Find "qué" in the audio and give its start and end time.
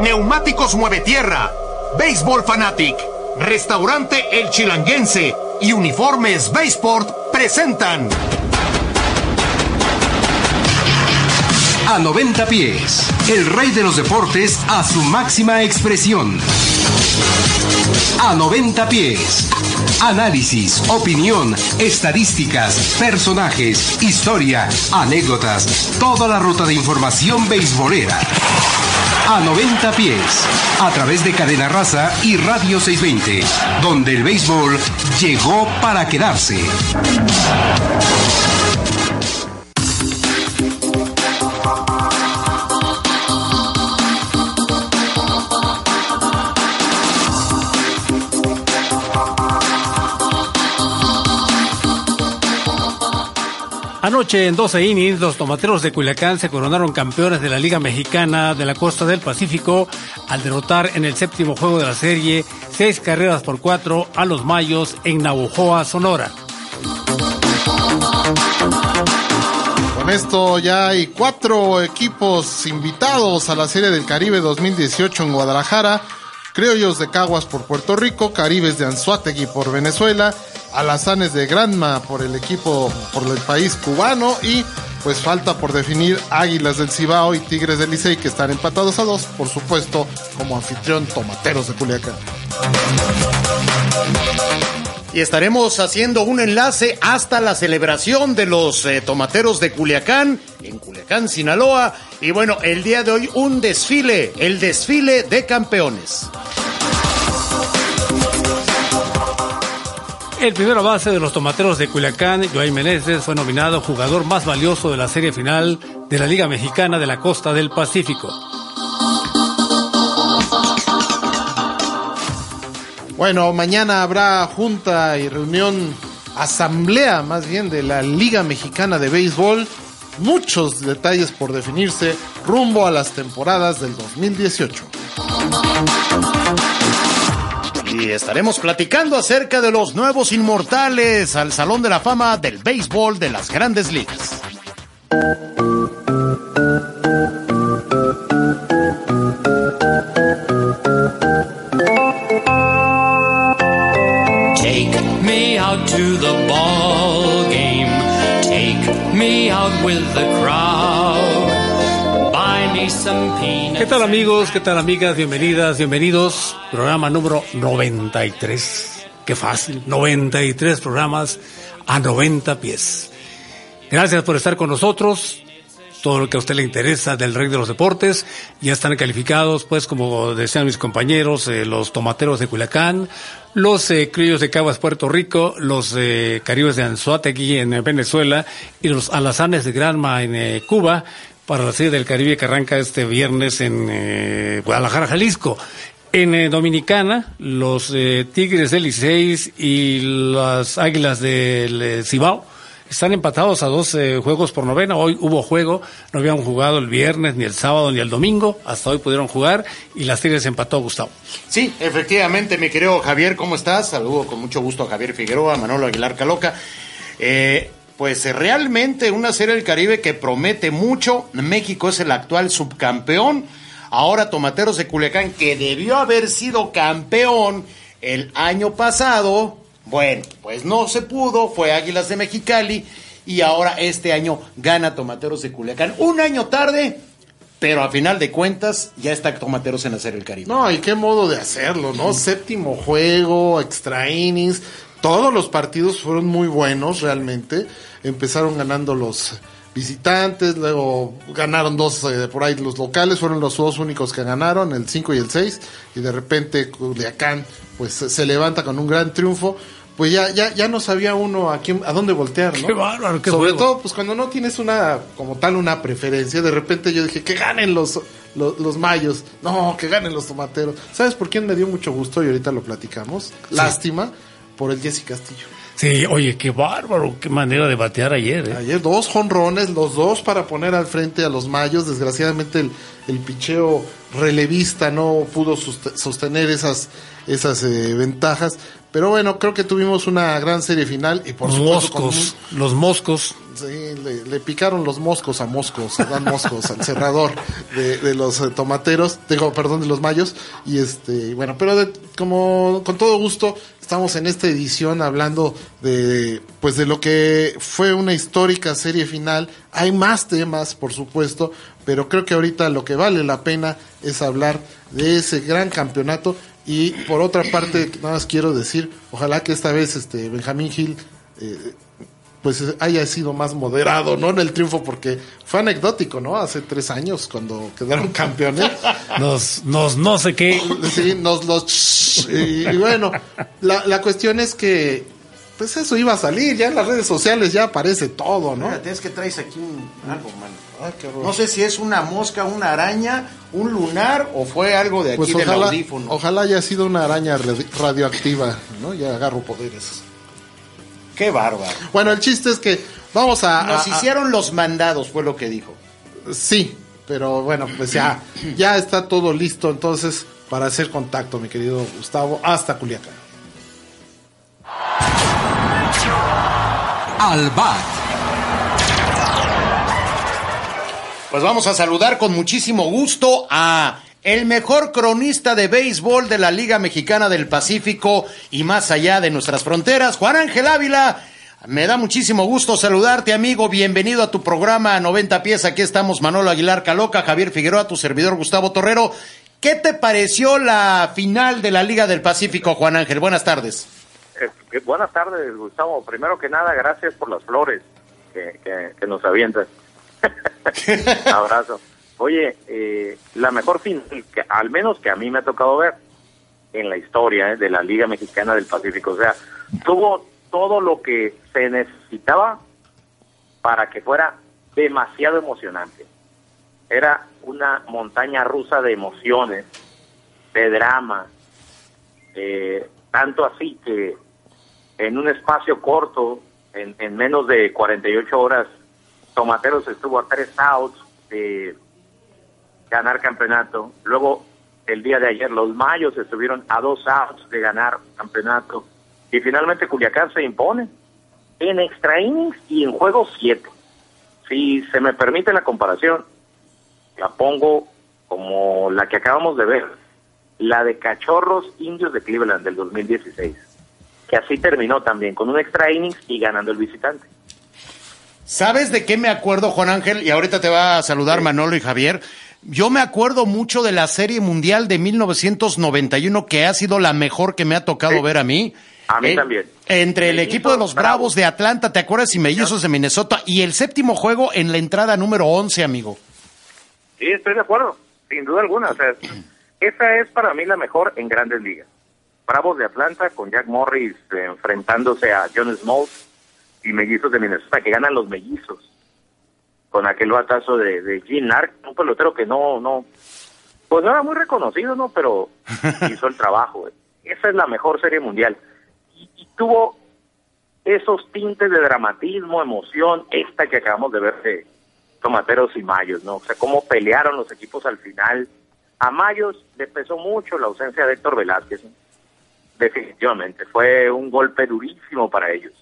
164.50-164.60, 169.24-169.34, 240.78-240.94, 262.66-262.72, 263.22-263.30, 276.38-276.50, 277.20-277.28, 330.34-330.60, 351.14-351.30, 389.60-389.74, 459.04-459.16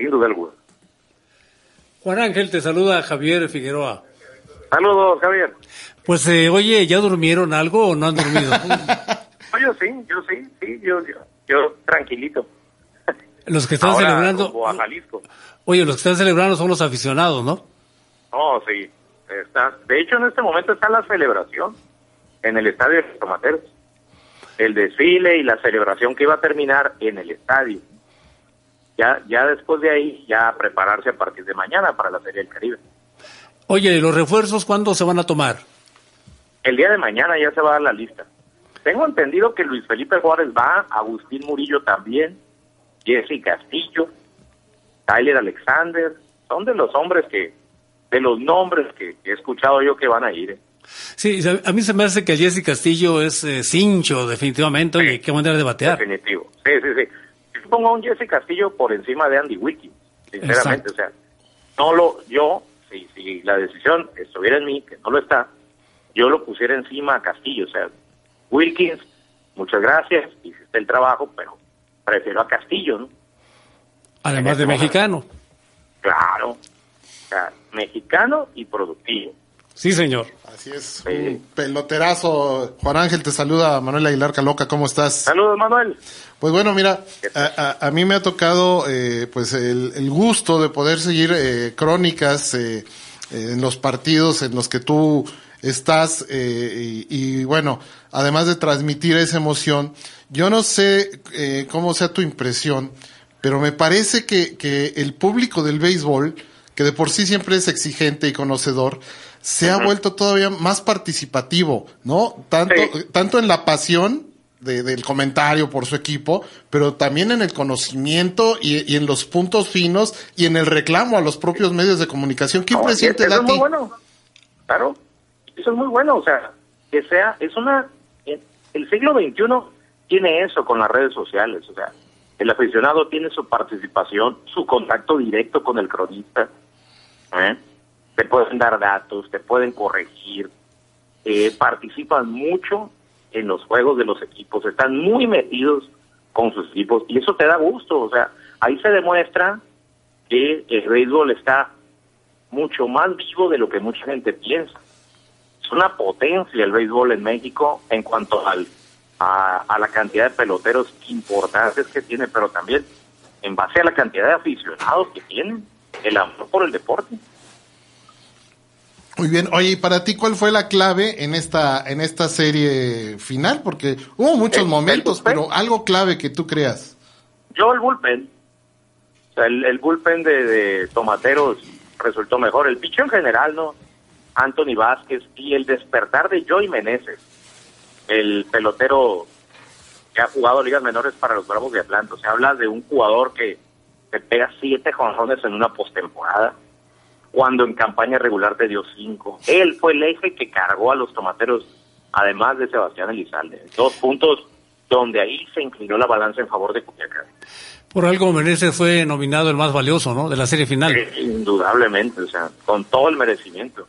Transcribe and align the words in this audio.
sin 0.00 0.10
duda 0.10 0.26
alguna. 0.26 0.52
Juan 2.02 2.18
Ángel, 2.18 2.50
te 2.50 2.60
saluda 2.60 3.02
Javier 3.02 3.48
Figueroa. 3.48 4.02
Saludos, 4.70 5.20
Javier. 5.20 5.52
Pues 6.04 6.26
eh, 6.28 6.48
oye, 6.48 6.86
¿ya 6.86 6.98
durmieron 6.98 7.52
algo 7.52 7.88
o 7.88 7.94
no 7.94 8.06
han 8.06 8.14
dormido? 8.16 8.52
No, 9.52 9.58
yo 9.58 9.74
sí, 9.80 9.86
yo 10.08 10.22
sí, 10.28 10.48
sí, 10.60 10.80
yo, 10.80 11.00
yo, 11.04 11.16
yo 11.48 11.74
tranquilito. 11.84 12.46
Los 13.46 13.66
que 13.66 13.74
están 13.74 13.90
Ahora, 13.90 14.06
celebrando, 14.06 14.64
a 14.64 14.74
Jalisco. 14.76 15.22
oye, 15.64 15.84
los 15.84 15.96
que 15.96 15.98
están 15.98 16.14
celebrando 16.14 16.54
son 16.54 16.68
los 16.68 16.80
aficionados, 16.80 17.44
¿no? 17.44 17.66
No, 18.32 18.62
sí. 18.64 18.88
Está, 19.28 19.76
de 19.88 20.00
hecho, 20.00 20.18
en 20.18 20.26
este 20.26 20.40
momento 20.40 20.72
está 20.72 20.88
la 20.88 21.02
celebración 21.02 21.74
en 22.44 22.56
el 22.58 22.68
estadio 22.68 22.98
de 22.98 23.02
Tomateros. 23.18 23.60
El 24.56 24.72
desfile 24.72 25.38
y 25.38 25.42
la 25.42 25.60
celebración 25.60 26.14
que 26.14 26.22
iba 26.22 26.34
a 26.34 26.40
terminar 26.40 26.94
en 27.00 27.18
el 27.18 27.32
estadio. 27.32 27.80
Ya, 29.00 29.22
ya 29.28 29.46
después 29.46 29.80
de 29.80 29.88
ahí, 29.88 30.24
ya 30.28 30.54
prepararse 30.58 31.08
a 31.08 31.14
partir 31.14 31.42
de 31.46 31.54
mañana 31.54 31.96
para 31.96 32.10
la 32.10 32.20
Serie 32.20 32.42
del 32.42 32.52
Caribe. 32.52 32.76
Oye, 33.66 33.96
¿y 33.96 34.00
los 34.00 34.14
refuerzos 34.14 34.66
cuándo 34.66 34.92
se 34.92 35.04
van 35.04 35.18
a 35.18 35.24
tomar? 35.24 35.56
El 36.62 36.76
día 36.76 36.90
de 36.90 36.98
mañana 36.98 37.38
ya 37.40 37.50
se 37.52 37.62
va 37.62 37.70
a 37.70 37.72
dar 37.72 37.80
la 37.80 37.92
lista. 37.94 38.26
Tengo 38.82 39.06
entendido 39.06 39.54
que 39.54 39.64
Luis 39.64 39.86
Felipe 39.86 40.20
Juárez 40.20 40.48
va, 40.54 40.84
Agustín 40.90 41.46
Murillo 41.46 41.80
también, 41.82 42.36
Jesse 43.02 43.42
Castillo, 43.42 44.10
Tyler 45.06 45.38
Alexander, 45.38 46.12
son 46.46 46.66
de 46.66 46.74
los 46.74 46.94
hombres 46.94 47.24
que, 47.30 47.54
de 48.10 48.20
los 48.20 48.38
nombres 48.38 48.92
que 48.96 49.16
he 49.24 49.32
escuchado 49.32 49.80
yo 49.80 49.96
que 49.96 50.08
van 50.08 50.24
a 50.24 50.32
ir. 50.32 50.50
¿eh? 50.50 50.58
Sí, 50.84 51.40
a 51.64 51.72
mí 51.72 51.80
se 51.80 51.94
me 51.94 52.04
hace 52.04 52.22
que 52.22 52.36
Jesse 52.36 52.62
Castillo 52.62 53.22
es 53.22 53.44
eh, 53.44 53.64
cincho, 53.64 54.28
definitivamente. 54.28 54.98
Oye, 54.98 55.22
qué 55.22 55.32
manera 55.32 55.56
de 55.56 55.62
batear. 55.62 55.96
Definitivo. 55.96 56.50
Sí, 56.66 56.72
sí, 56.82 56.88
sí. 56.98 57.08
Pongo 57.70 57.88
a 57.88 57.92
un 57.92 58.02
Jesse 58.02 58.28
Castillo 58.28 58.76
por 58.76 58.92
encima 58.92 59.28
de 59.28 59.38
Andy 59.38 59.56
Wilkins, 59.56 59.94
sinceramente. 60.30 60.90
Exacto. 60.90 60.92
O 60.92 60.94
sea, 60.96 61.10
no 61.78 61.94
lo, 61.94 62.16
yo, 62.28 62.62
si, 62.90 63.06
si 63.14 63.42
la 63.42 63.56
decisión 63.56 64.10
estuviera 64.16 64.58
en 64.58 64.64
mí, 64.66 64.82
que 64.82 64.98
no 64.98 65.10
lo 65.10 65.18
está, 65.20 65.46
yo 66.14 66.28
lo 66.28 66.44
pusiera 66.44 66.74
encima 66.74 67.14
a 67.16 67.22
Castillo. 67.22 67.64
O 67.66 67.70
sea, 67.70 67.88
Wilkins, 68.50 69.00
muchas 69.54 69.80
gracias, 69.80 70.28
hiciste 70.42 70.76
el 70.78 70.86
trabajo, 70.86 71.30
pero 71.36 71.56
prefiero 72.04 72.40
a 72.42 72.48
Castillo, 72.48 72.98
¿no? 72.98 73.08
Además 74.24 74.58
de 74.58 74.66
mexicano. 74.66 75.24
Claro. 76.00 76.50
O 76.50 77.28
sea, 77.28 77.50
mexicano 77.72 78.48
y 78.54 78.64
productivo. 78.64 79.32
Sí, 79.72 79.92
señor. 79.92 80.26
Así 80.52 80.70
es, 80.72 81.02
Sí. 81.06 81.08
un 81.08 81.46
peloterazo. 81.54 82.76
Juan 82.82 82.96
Ángel 82.98 83.22
te 83.22 83.30
saluda, 83.30 83.80
Manuel 83.80 84.06
Aguilar 84.06 84.32
Caloca, 84.32 84.66
¿cómo 84.68 84.84
estás? 84.86 85.14
Saludos, 85.22 85.56
Manuel. 85.56 85.96
Pues 86.40 86.52
bueno, 86.52 86.72
mira, 86.74 87.04
a, 87.34 87.76
a- 87.80 87.86
a 87.86 87.90
mí 87.90 88.04
me 88.04 88.14
ha 88.14 88.22
tocado 88.22 88.86
eh, 88.88 89.26
pues 89.32 89.52
el, 89.52 89.92
el 89.94 90.10
gusto 90.10 90.60
de 90.60 90.70
poder 90.70 90.98
seguir 90.98 91.32
eh, 91.34 91.74
crónicas 91.76 92.54
eh, 92.54 92.78
eh, 92.78 92.84
en 93.52 93.60
los 93.60 93.76
partidos 93.76 94.40
en 94.42 94.54
los 94.54 94.68
que 94.68 94.80
tú 94.80 95.24
estás 95.62 96.24
eh, 96.30 97.04
y, 97.10 97.40
y, 97.40 97.44
bueno, 97.44 97.78
además 98.10 98.46
de 98.46 98.56
transmitir 98.56 99.16
esa 99.18 99.36
emoción, 99.36 99.92
yo 100.30 100.48
no 100.48 100.62
sé 100.62 101.20
eh, 101.34 101.66
cómo 101.70 101.92
sea 101.92 102.12
tu 102.14 102.22
impresión, 102.22 102.90
pero 103.42 103.60
me 103.60 103.72
parece 103.72 104.24
que, 104.24 104.56
que 104.56 104.94
el 104.96 105.12
público 105.12 105.62
del 105.62 105.78
béisbol, 105.78 106.34
que 106.74 106.84
de 106.84 106.92
por 106.92 107.10
sí 107.10 107.26
siempre 107.26 107.56
es 107.56 107.68
exigente 107.68 108.26
y 108.28 108.32
conocedor, 108.32 109.00
se 109.42 109.68
ha 109.70 109.76
vuelto 109.76 110.14
todavía 110.14 110.48
más 110.48 110.80
participativo, 110.80 111.86
¿no? 112.04 112.46
Tanto, 112.48 112.74
Sí. 112.94 113.04
tanto 113.12 113.38
en 113.38 113.46
la 113.48 113.66
pasión 113.66 114.26
de- 114.60 114.82
del 114.82 115.02
comentario 115.04 115.68
por 115.70 115.86
su 115.86 115.96
equipo, 115.96 116.44
pero 116.70 116.94
también 116.94 117.30
en 117.30 117.42
el 117.42 117.52
conocimiento 117.52 118.56
y, 118.60 118.92
y 118.92 118.96
en 118.96 119.06
los 119.06 119.24
puntos 119.24 119.68
finos 119.68 120.14
y 120.36 120.46
en 120.46 120.56
el 120.56 120.66
reclamo 120.66 121.16
a 121.18 121.20
los 121.20 121.36
propios 121.36 121.72
medios 121.72 121.98
de 121.98 122.06
comunicación. 122.06 122.64
¿Qué 122.64 122.74
No, 122.74 122.80
impresión 122.80 123.14
te 123.16 123.26
da 123.28 123.36
es 123.36 123.42
muy 123.42 123.58
bueno. 123.58 123.90
Claro, 124.66 124.94
eso 125.56 125.70
es 125.70 125.76
muy 125.76 125.88
bueno. 125.88 126.16
O 126.16 126.22
sea, 126.22 126.52
que 126.90 127.02
sea, 127.04 127.36
es 127.40 127.56
una. 127.56 127.86
El 128.72 128.88
siglo 128.88 129.14
XXI 129.14 129.42
tiene 130.06 130.42
eso 130.44 130.64
con 130.64 130.78
las 130.78 130.88
redes 130.90 131.12
sociales. 131.12 131.68
O 131.68 131.74
sea, 131.74 131.92
el 132.38 132.48
aficionado 132.50 133.08
tiene 133.08 133.28
su 133.30 133.44
participación, 133.48 134.38
su 134.54 134.64
contacto 134.64 135.18
directo 135.18 135.64
con 135.64 135.76
el 135.78 135.88
cronista. 135.88 136.48
¿eh? 137.36 137.56
Te 138.14 138.24
pueden 138.26 138.58
dar 138.58 138.78
datos, 138.78 139.28
te 139.30 139.40
pueden 139.40 139.72
corregir, 139.72 140.48
eh, 141.24 141.50
participan 141.58 142.30
mucho 142.30 142.90
en 143.32 143.48
los 143.48 143.64
juegos 143.64 143.98
de 143.98 144.04
los 144.04 144.20
equipos, 144.22 144.64
están 144.64 144.96
muy 144.96 145.26
metidos 145.26 145.88
con 146.32 146.52
sus 146.52 146.68
equipos 146.70 147.04
y 147.08 147.18
eso 147.18 147.34
te 147.36 147.46
da 147.46 147.56
gusto. 147.56 148.00
O 148.00 148.10
sea, 148.10 148.30
ahí 148.60 148.78
se 148.80 148.88
demuestra 148.90 149.60
que 150.28 150.64
el 150.68 150.88
béisbol 150.88 151.32
está 151.32 151.70
mucho 152.50 152.88
más 152.88 153.16
vivo 153.16 153.48
de 153.48 153.58
lo 153.58 153.68
que 153.68 153.80
mucha 153.80 154.04
gente 154.04 154.32
piensa. 154.32 154.78
Es 155.62 155.72
una 155.72 155.96
potencia 155.96 156.64
el 156.64 156.72
béisbol 156.72 157.12
en 157.12 157.22
México 157.22 157.82
en 157.90 158.02
cuanto 158.02 158.46
al, 158.46 158.66
a, 159.18 159.76
la 159.78 159.88
cantidad 159.88 160.30
de 160.30 160.36
peloteros 160.36 160.92
importantes 161.08 161.86
que 161.88 162.02
tiene, 162.02 162.26
pero 162.28 162.48
también 162.48 162.84
en 163.42 163.54
base 163.54 163.80
a 163.80 163.84
la 163.84 163.94
cantidad 163.94 164.26
de 164.26 164.34
aficionados 164.34 165.08
que 165.08 165.20
tienen, 165.22 165.66
el 166.02 166.16
amor 166.16 166.48
por 166.50 166.64
el 166.64 166.72
deporte. 166.72 167.16
Muy 169.18 169.28
bien. 169.28 169.48
Oye, 169.52 169.70
¿y 169.72 169.76
para 169.76 170.04
ti 170.04 170.14
cuál 170.16 170.34
fue 170.36 170.50
la 170.52 170.68
clave 170.68 171.24
en 171.24 171.34
esta 171.34 171.82
en 171.86 172.00
esta 172.00 172.28
serie 172.28 173.18
final? 173.18 173.60
Porque 173.62 173.96
hubo 174.16 174.36
muchos 174.36 174.62
El- 174.62 174.68
momentos, 174.68 175.18
el 175.18 175.24
pero 175.24 175.52
algo 175.52 175.84
clave 175.84 176.16
que 176.16 176.30
tú 176.30 176.46
creas. 176.46 176.96
Yo 177.54 177.72
el 177.72 177.80
bullpen, 177.80 178.30
o 179.30 179.34
sea, 179.34 179.46
el, 179.46 179.64
el 179.64 179.78
bullpen 179.78 180.22
de, 180.22 180.44
de 180.44 180.86
Tomateros 180.88 181.58
resultó 181.98 182.38
mejor. 182.38 182.68
El 182.68 182.78
picho 182.78 183.02
en 183.02 183.10
general, 183.10 183.54
¿no? 183.54 183.74
Anthony 184.34 184.74
Vázquez 184.76 185.22
y 185.34 185.54
el 185.54 185.66
despertar 185.66 186.28
de 186.30 186.46
Joey 186.48 186.68
Meneses, 186.68 187.18
el 188.08 188.46
pelotero 188.50 189.26
que 190.14 190.22
ha 190.22 190.26
jugado 190.28 190.62
ligas 190.62 190.82
menores 190.82 191.12
para 191.14 191.34
los 191.34 191.46
Bravos 191.46 191.72
de 191.72 191.80
Atlanta. 191.80 192.14
O 192.14 192.16
sea, 192.16 192.30
habla 192.30 192.54
de 192.54 192.68
un 192.68 192.82
jugador 192.84 193.34
que 193.34 193.58
te 194.10 194.20
pega 194.20 194.50
siete 194.60 194.92
jonrones 194.92 195.44
en 195.44 195.52
una 195.52 195.72
postemporada, 195.74 196.54
cuando 197.32 197.64
en 197.64 197.74
campaña 197.74 198.18
regular 198.18 198.56
te 198.56 198.68
dio 198.68 198.82
cinco. 198.96 199.38
Él 199.46 199.74
fue 199.74 199.92
el 199.92 200.02
eje 200.02 200.34
que 200.34 200.50
cargó 200.50 200.92
a 200.92 200.96
los 200.96 201.12
Tomateros, 201.14 201.64
además 202.12 202.58
de 202.58 202.68
Sebastián 202.68 203.10
Elizalde. 203.10 203.62
Dos 203.76 203.92
puntos 203.94 204.46
donde 204.88 205.20
ahí 205.20 205.46
se 205.54 205.62
inclinó 205.62 205.96
la 205.96 206.06
balanza 206.06 206.40
en 206.40 206.48
favor 206.48 206.72
de 206.72 206.82
Culiacán. 206.82 207.24
Por 207.92 208.04
algo 208.06 208.32
Meneses 208.32 208.76
fue 208.76 209.04
nominado 209.06 209.50
el 209.50 209.56
más 209.56 209.72
valioso, 209.72 210.14
¿no? 210.14 210.28
De 210.28 210.36
la 210.36 210.46
serie 210.46 210.66
final. 210.66 210.94
Eh, 210.96 211.08
Indudablemente, 211.20 212.22
o 212.22 212.26
sea, 212.26 212.48
con 212.64 212.84
todo 212.84 213.08
el 213.08 213.16
merecimiento. 213.16 213.86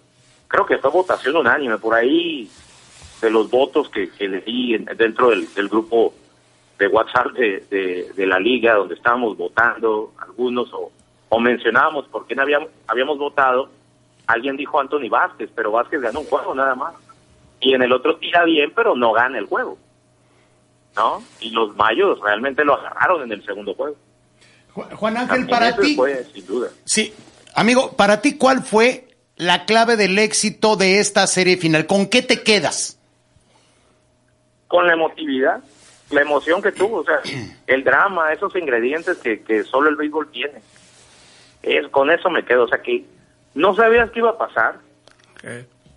Creo 0.47 0.65
que 0.65 0.77
fue 0.79 0.89
votación 0.91 1.37
unánime, 1.37 1.77
por 1.77 1.93
ahí 1.95 2.49
de 3.21 3.29
los 3.29 3.49
votos 3.49 3.89
que, 3.89 4.09
que 4.09 4.27
le 4.27 4.41
di 4.41 4.73
en- 4.75 4.85
dentro 4.97 5.29
del, 5.29 5.51
del 5.53 5.67
grupo 5.69 6.13
de 6.79 6.87
WhatsApp 6.87 7.27
de, 7.33 7.63
de, 7.69 8.11
de 8.15 8.25
la 8.25 8.39
liga, 8.39 8.73
donde 8.75 8.95
estábamos 8.95 9.37
votando 9.37 10.13
algunos 10.19 10.71
o, 10.73 10.91
o 11.33 11.39
mencionábamos 11.39 12.07
por 12.09 12.27
quién 12.27 12.41
habíamos, 12.41 12.69
habíamos 12.87 13.17
votado, 13.17 13.69
alguien 14.27 14.57
dijo 14.57 14.79
Anthony 14.81 15.07
Vázquez, 15.09 15.49
pero 15.55 15.71
Vázquez 15.71 16.01
ganó 16.01 16.19
un 16.19 16.25
juego 16.25 16.53
nada 16.53 16.75
más. 16.75 16.93
Y 17.61 17.73
en 17.73 17.81
el 17.83 17.93
otro 17.93 18.17
tira 18.17 18.43
bien, 18.43 18.73
pero 18.75 18.95
no 18.95 19.13
gana 19.13 19.37
el 19.37 19.45
juego. 19.45 19.77
¿No? 20.95 21.23
Y 21.39 21.51
los 21.51 21.73
mayos 21.77 22.19
realmente 22.19 22.65
lo 22.65 22.73
agarraron 22.73 23.23
en 23.23 23.31
el 23.31 23.45
segundo 23.45 23.73
juego. 23.75 23.95
Ju- 24.75 24.93
Juan 24.95 25.15
Ángel, 25.17 25.47
También 25.47 25.49
para 25.49 25.75
ti, 25.77 25.95
fue, 25.95 26.23
sin 26.33 26.45
duda. 26.45 26.69
sí, 26.83 27.13
amigo, 27.55 27.93
para 27.93 28.19
ti, 28.21 28.37
¿cuál 28.37 28.61
fue 28.63 29.07
la 29.37 29.65
clave 29.65 29.95
del 29.95 30.19
éxito 30.19 30.75
de 30.75 30.99
esta 30.99 31.27
serie 31.27 31.55
final? 31.55 31.87
¿Con 31.87 32.07
qué 32.07 32.21
te 32.21 32.43
quedas? 32.43 32.97
con 34.67 34.87
la 34.87 34.93
emotividad, 34.93 35.61
la 36.11 36.21
emoción 36.21 36.61
que 36.61 36.71
tuvo, 36.71 36.99
o 36.99 37.03
sea, 37.03 37.19
el 37.67 37.83
drama, 37.83 38.31
esos 38.31 38.55
ingredientes 38.55 39.17
que, 39.17 39.41
que 39.43 39.63
solo 39.65 39.89
el 39.89 39.97
béisbol 39.97 40.31
tiene. 40.31 40.61
Es, 41.63 41.87
con 41.89 42.09
eso 42.11 42.29
me 42.29 42.43
quedo, 42.45 42.63
o 42.63 42.67
sea 42.67 42.81
que 42.81 43.05
no 43.53 43.75
sabías 43.75 44.09
qué 44.11 44.19
iba 44.19 44.31
a 44.31 44.37
pasar. 44.37 44.79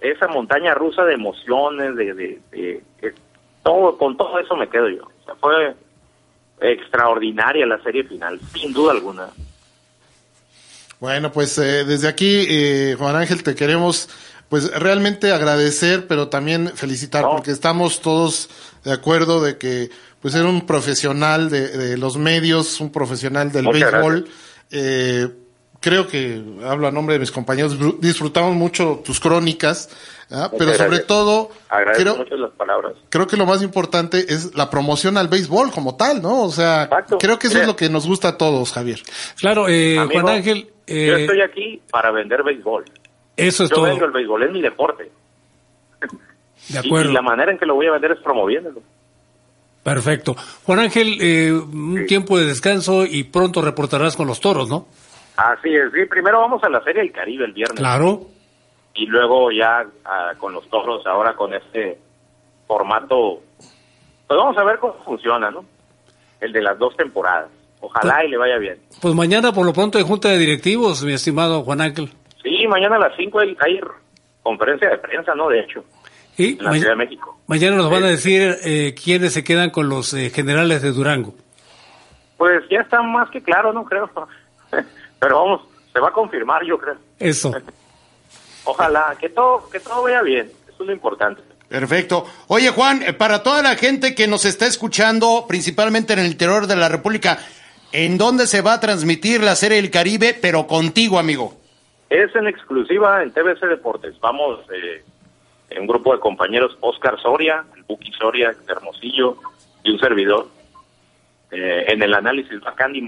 Esa 0.00 0.28
montaña 0.28 0.74
rusa 0.74 1.04
de 1.04 1.14
emociones, 1.14 1.96
de, 1.96 2.12
de, 2.14 2.40
de- 2.50 2.82
de- 3.00 3.14
todo, 3.62 3.96
con 3.96 4.16
todo 4.16 4.38
eso 4.38 4.56
me 4.56 4.68
quedo 4.68 4.88
yo. 4.88 5.04
O 5.04 5.24
sea, 5.24 5.34
fue 5.36 5.74
extraordinaria 6.60 7.66
la 7.66 7.82
serie 7.82 8.04
final, 8.04 8.38
sin 8.54 8.72
duda 8.72 8.92
alguna. 8.92 9.28
Bueno, 11.00 11.32
pues 11.32 11.58
eh, 11.58 11.84
desde 11.84 12.08
aquí, 12.08 12.46
eh, 12.48 12.96
Juan 12.98 13.16
Ángel, 13.16 13.42
te 13.42 13.54
queremos 13.54 14.08
pues 14.48 14.70
realmente 14.78 15.32
agradecer, 15.32 16.06
pero 16.06 16.28
también 16.28 16.68
felicitar, 16.74 17.22
No. 17.22 17.30
porque 17.32 17.50
estamos 17.50 18.00
todos 18.02 18.48
de 18.84 18.92
acuerdo 18.92 19.42
de 19.42 19.58
que 19.58 19.90
pues 20.20 20.34
era 20.34 20.46
un 20.48 20.66
profesional 20.66 21.50
de, 21.50 21.68
de 21.68 21.96
los 21.98 22.16
medios, 22.16 22.80
un 22.80 22.92
profesional 22.92 23.50
del 23.52 23.64
Muchas 23.64 23.90
béisbol. 23.92 24.28
Eh, 24.70 25.28
creo 25.84 26.08
que 26.08 26.42
hablo 26.64 26.86
a 26.86 26.90
nombre 26.90 27.12
de 27.12 27.18
mis 27.18 27.30
compañeros, 27.30 27.76
disfrutamos 28.00 28.54
mucho 28.54 29.02
tus 29.04 29.20
crónicas, 29.20 29.90
¿ah? 30.30 30.50
pero 30.58 30.72
sobre 30.72 31.00
todo 31.00 31.50
Agradezco 31.68 32.02
creo, 32.02 32.16
mucho 32.16 32.36
las 32.38 32.52
palabras. 32.52 32.94
creo 33.10 33.26
que 33.26 33.36
lo 33.36 33.44
más 33.44 33.62
importante 33.62 34.32
es 34.32 34.56
la 34.56 34.70
promoción 34.70 35.18
al 35.18 35.28
béisbol 35.28 35.70
como 35.72 35.94
tal, 35.94 36.22
¿no? 36.22 36.44
O 36.44 36.50
sea, 36.50 36.84
Exacto. 36.84 37.18
creo 37.18 37.38
que 37.38 37.48
eso 37.48 37.56
Mira. 37.56 37.64
es 37.64 37.68
lo 37.68 37.76
que 37.76 37.90
nos 37.90 38.06
gusta 38.06 38.28
a 38.28 38.38
todos, 38.38 38.72
Javier. 38.72 39.00
Claro, 39.38 39.68
eh, 39.68 39.98
Amigo, 39.98 40.22
Juan 40.22 40.36
Ángel, 40.36 40.68
yo 40.86 40.94
eh, 40.94 41.20
estoy 41.20 41.42
aquí 41.42 41.82
para 41.90 42.10
vender 42.12 42.42
béisbol. 42.42 42.86
eso 43.36 43.64
es 43.64 43.68
Yo 43.68 43.76
todo. 43.76 43.84
vendo 43.84 44.06
el 44.06 44.12
béisbol, 44.12 44.42
es 44.42 44.52
mi 44.52 44.62
deporte. 44.62 45.12
De 46.70 46.78
acuerdo. 46.78 47.10
Y, 47.10 47.12
la 47.12 47.20
manera 47.20 47.52
en 47.52 47.58
que 47.58 47.66
lo 47.66 47.74
voy 47.74 47.88
a 47.88 47.92
vender 47.92 48.12
es 48.12 48.20
promoviéndolo. 48.20 48.80
Perfecto. 49.82 50.34
Juan 50.64 50.78
Ángel, 50.78 51.18
eh, 51.20 51.52
un 51.52 52.06
tiempo 52.06 52.38
de 52.38 52.46
descanso 52.46 53.04
y 53.04 53.24
pronto 53.24 53.60
reportarás 53.60 54.16
con 54.16 54.26
los 54.26 54.40
toros, 54.40 54.70
¿no? 54.70 54.86
Así 55.36 55.74
es, 55.74 55.92
sí, 55.92 56.04
primero 56.08 56.40
vamos 56.40 56.62
a 56.62 56.68
la 56.68 56.82
Serie 56.84 57.02
del 57.02 57.12
Caribe 57.12 57.44
el 57.44 57.52
viernes. 57.52 57.78
Claro. 57.78 58.20
Y 58.94 59.06
luego 59.06 59.50
ya 59.50 59.84
ah, 60.04 60.32
con 60.38 60.52
los 60.52 60.68
toros, 60.70 61.04
ahora 61.06 61.34
con 61.34 61.52
este 61.52 61.98
formato, 62.66 63.40
pues 63.58 64.38
vamos 64.38 64.56
a 64.56 64.64
ver 64.64 64.78
cómo 64.78 64.94
funciona, 65.04 65.50
¿no? 65.50 65.64
El 66.40 66.52
de 66.52 66.62
las 66.62 66.78
dos 66.78 66.96
temporadas. 66.96 67.48
Ojalá 67.80 68.24
y 68.24 68.30
le 68.30 68.38
vaya 68.38 68.56
bien. 68.58 68.78
Pues 69.02 69.14
mañana 69.14 69.52
por 69.52 69.66
lo 69.66 69.72
pronto 69.72 69.98
hay 69.98 70.04
junta 70.04 70.28
de 70.28 70.38
directivos, 70.38 71.02
mi 71.04 71.12
estimado 71.12 71.62
Juan 71.62 71.80
Ángel. 71.80 72.10
Sí, 72.42 72.66
mañana 72.68 72.96
a 72.96 73.00
las 73.00 73.16
5 73.16 73.40
hay, 73.40 73.56
hay 73.60 73.80
conferencia 74.42 74.88
de 74.88 74.98
prensa, 74.98 75.34
¿no? 75.34 75.48
De 75.48 75.60
hecho, 75.60 75.84
Y 76.36 76.58
en 76.58 76.64
la 76.64 76.72
Ciudad 76.72 76.90
de 76.90 76.96
México. 76.96 77.38
mañana 77.46 77.76
nos 77.76 77.90
van 77.90 78.04
a 78.04 78.08
decir 78.08 78.56
eh, 78.64 78.94
quiénes 78.94 79.32
se 79.32 79.44
quedan 79.44 79.70
con 79.70 79.88
los 79.88 80.14
eh, 80.14 80.30
generales 80.30 80.80
de 80.82 80.92
Durango. 80.92 81.34
Pues 82.36 82.62
ya 82.70 82.80
está 82.80 83.02
más 83.02 83.28
que 83.30 83.42
claro, 83.42 83.72
¿no? 83.72 83.84
Creo. 83.84 84.10
Pero 85.24 85.42
vamos, 85.42 85.62
se 85.92 86.00
va 86.00 86.08
a 86.08 86.12
confirmar, 86.12 86.62
yo 86.64 86.76
creo. 86.76 86.96
Eso. 87.18 87.52
Ojalá, 88.64 89.16
que 89.18 89.30
todo, 89.30 89.68
que 89.70 89.80
todo 89.80 90.02
vaya 90.02 90.22
bien. 90.22 90.52
Eso 90.68 90.82
es 90.82 90.86
lo 90.86 90.92
importante. 90.92 91.42
Perfecto. 91.68 92.26
Oye, 92.48 92.68
Juan, 92.70 93.02
eh, 93.02 93.12
para 93.14 93.42
toda 93.42 93.62
la 93.62 93.74
gente 93.74 94.14
que 94.14 94.26
nos 94.26 94.44
está 94.44 94.66
escuchando, 94.66 95.46
principalmente 95.48 96.12
en 96.12 96.18
el 96.20 96.26
interior 96.26 96.66
de 96.66 96.76
la 96.76 96.88
República, 96.88 97.38
¿En 97.94 98.18
dónde 98.18 98.48
se 98.48 98.60
va 98.60 98.72
a 98.72 98.80
transmitir 98.80 99.40
la 99.40 99.54
Serie 99.54 99.76
del 99.80 99.88
Caribe, 99.88 100.36
pero 100.42 100.66
contigo, 100.66 101.16
amigo? 101.16 101.54
Es 102.10 102.34
en 102.34 102.48
exclusiva 102.48 103.22
en 103.22 103.30
TBC 103.30 103.68
Deportes. 103.68 104.18
Vamos 104.18 104.58
eh, 104.72 105.04
en 105.70 105.82
un 105.82 105.86
grupo 105.86 106.12
de 106.12 106.18
compañeros, 106.18 106.76
Oscar 106.80 107.16
Soria, 107.22 107.64
el 107.76 107.84
Buki 107.84 108.10
Soria, 108.14 108.52
Hermosillo, 108.66 109.36
y 109.84 109.92
un 109.92 110.00
servidor. 110.00 110.48
Eh, 111.52 111.84
en 111.86 112.02
el 112.02 112.14
análisis 112.14 112.60
bacán 112.62 112.96
y 112.96 112.98